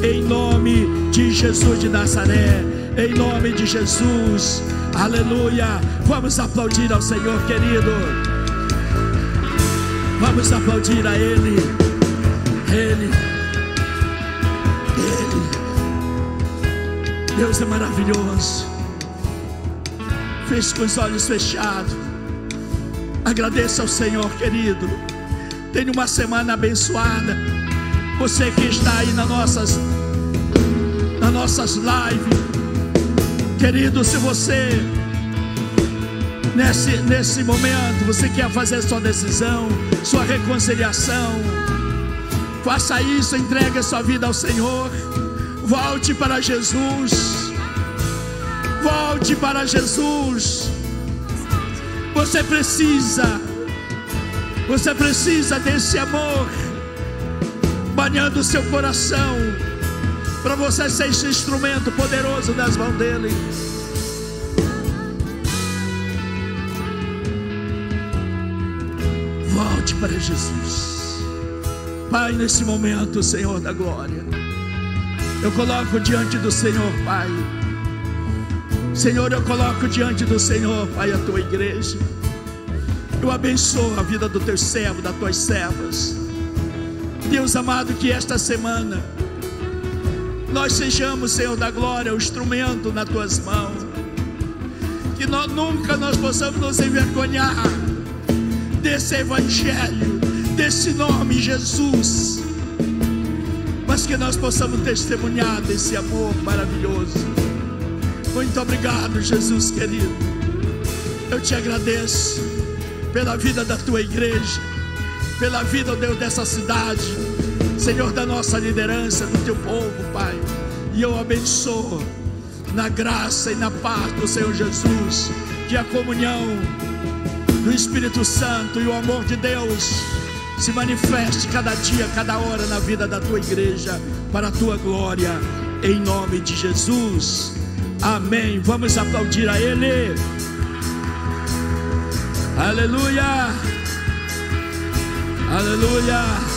em 0.02 0.22
nome 0.22 1.10
de 1.10 1.32
Jesus 1.32 1.80
de 1.80 1.88
Nazaré. 1.88 2.64
Em 2.96 3.14
nome 3.14 3.52
de 3.52 3.64
Jesus, 3.64 4.62
aleluia. 4.94 5.80
Vamos 6.04 6.38
aplaudir 6.38 6.92
ao 6.92 7.00
Senhor, 7.00 7.40
querido. 7.46 7.90
Vamos 10.20 10.52
aplaudir 10.52 11.06
a 11.06 11.18
Ele. 11.18 11.91
Ele, 12.72 13.10
Ele, 14.96 15.40
Deus 17.36 17.60
é 17.60 17.64
maravilhoso. 17.66 18.66
Feche 20.48 20.74
com 20.74 20.84
os 20.84 20.96
olhos 20.96 21.28
fechados. 21.28 21.92
Agradeça 23.24 23.82
ao 23.82 23.88
Senhor, 23.88 24.28
querido. 24.36 24.88
Tenha 25.72 25.92
uma 25.92 26.06
semana 26.06 26.54
abençoada. 26.54 27.36
Você 28.18 28.50
que 28.52 28.64
está 28.66 28.98
aí 28.98 29.12
nas 29.12 29.28
nossas, 29.28 29.78
nas 31.20 31.32
nossas 31.32 31.74
lives, 31.76 32.38
querido, 33.58 34.02
se 34.02 34.16
você 34.16 34.80
nesse, 36.54 36.96
nesse 37.02 37.44
momento 37.44 38.04
você 38.06 38.28
quer 38.30 38.50
fazer 38.50 38.82
sua 38.82 39.00
decisão, 39.00 39.68
sua 40.04 40.24
reconciliação, 40.24 41.32
faça 42.62 43.00
isso, 43.02 43.36
entregue 43.36 43.78
a 43.78 43.82
sua 43.82 44.02
vida 44.02 44.26
ao 44.26 44.34
Senhor, 44.34 44.90
volte 45.64 46.14
para 46.14 46.40
Jesus, 46.40 47.52
volte 48.82 49.36
para 49.36 49.66
Jesus. 49.66 50.70
Você 52.14 52.42
precisa, 52.44 53.40
você 54.68 54.94
precisa 54.94 55.58
desse 55.58 55.98
amor 55.98 56.46
banhando 57.94 58.40
o 58.40 58.44
seu 58.44 58.62
coração, 58.64 59.36
para 60.42 60.54
você 60.54 60.88
ser 60.88 61.08
esse 61.08 61.26
instrumento 61.26 61.90
poderoso 61.92 62.52
nas 62.52 62.76
mãos 62.76 62.96
dEle. 62.96 63.30
Volte 69.50 69.94
para 69.96 70.18
Jesus, 70.18 71.11
Pai, 72.12 72.32
nesse 72.32 72.62
momento, 72.62 73.22
Senhor 73.22 73.58
da 73.58 73.72
glória, 73.72 74.22
eu 75.42 75.50
coloco 75.52 75.98
diante 75.98 76.36
do 76.36 76.52
Senhor, 76.52 76.92
Pai. 77.06 77.26
Senhor, 78.94 79.32
eu 79.32 79.40
coloco 79.40 79.88
diante 79.88 80.22
do 80.26 80.38
Senhor, 80.38 80.86
Pai, 80.88 81.10
a 81.10 81.16
tua 81.16 81.40
igreja. 81.40 81.96
Eu 83.22 83.30
abençoo 83.30 83.98
a 83.98 84.02
vida 84.02 84.28
do 84.28 84.38
teu 84.38 84.58
servo, 84.58 85.00
das 85.00 85.16
tuas 85.16 85.38
servas. 85.38 86.14
Deus 87.30 87.56
amado, 87.56 87.94
que 87.94 88.12
esta 88.12 88.36
semana 88.36 89.02
nós 90.52 90.74
sejamos, 90.74 91.32
Senhor 91.32 91.56
da 91.56 91.70
glória, 91.70 92.12
o 92.12 92.18
instrumento 92.18 92.92
nas 92.92 93.08
tuas 93.08 93.38
mãos. 93.38 93.86
Que 95.16 95.24
nós, 95.26 95.50
nunca 95.50 95.96
nós 95.96 96.18
possamos 96.18 96.60
nos 96.60 96.78
envergonhar 96.78 97.56
desse 98.82 99.14
evangelho, 99.14 100.20
desse 100.52 100.92
nome 100.92 101.40
Jesus. 101.40 102.40
Mas 103.86 104.06
que 104.06 104.16
nós 104.16 104.36
possamos 104.36 104.80
testemunhar 104.82 105.60
desse 105.62 105.96
amor 105.96 106.34
maravilhoso. 106.42 107.18
Muito 108.34 108.60
obrigado, 108.60 109.20
Jesus 109.20 109.70
querido. 109.70 110.14
Eu 111.30 111.40
te 111.40 111.54
agradeço 111.54 112.40
pela 113.12 113.36
vida 113.36 113.64
da 113.64 113.76
tua 113.76 114.00
igreja 114.00 114.72
pela 115.42 115.64
vida, 115.64 115.96
Deus, 115.96 116.16
dessa 116.18 116.44
cidade, 116.44 117.02
Senhor, 117.76 118.12
da 118.12 118.24
nossa 118.24 118.60
liderança, 118.60 119.26
do 119.26 119.44
teu 119.44 119.56
povo, 119.56 119.90
Pai. 120.12 120.38
E 120.94 121.02
eu 121.02 121.18
abençoo 121.18 122.00
na 122.74 122.88
graça 122.88 123.50
e 123.50 123.56
na 123.56 123.68
paz 123.68 124.12
do 124.12 124.28
Senhor 124.28 124.54
Jesus, 124.54 125.32
que 125.68 125.76
a 125.76 125.82
comunhão 125.82 126.46
do 127.64 127.72
Espírito 127.72 128.24
Santo 128.24 128.80
e 128.80 128.86
o 128.86 128.92
amor 128.92 129.24
de 129.24 129.34
Deus 129.34 130.04
se 130.58 130.72
manifeste 130.72 131.48
cada 131.48 131.74
dia, 131.74 132.08
cada 132.14 132.38
hora 132.38 132.66
na 132.66 132.78
vida 132.78 133.06
da 133.08 133.20
tua 133.20 133.38
igreja, 133.38 134.00
para 134.32 134.48
a 134.48 134.50
tua 134.50 134.76
glória, 134.76 135.30
em 135.82 135.98
nome 136.00 136.40
de 136.40 136.54
Jesus. 136.54 137.54
Amém. 138.00 138.60
Vamos 138.60 138.96
aplaudir 138.98 139.48
a 139.48 139.60
Ele. 139.60 140.14
Aleluia. 142.58 143.48
Aleluia. 145.50 146.51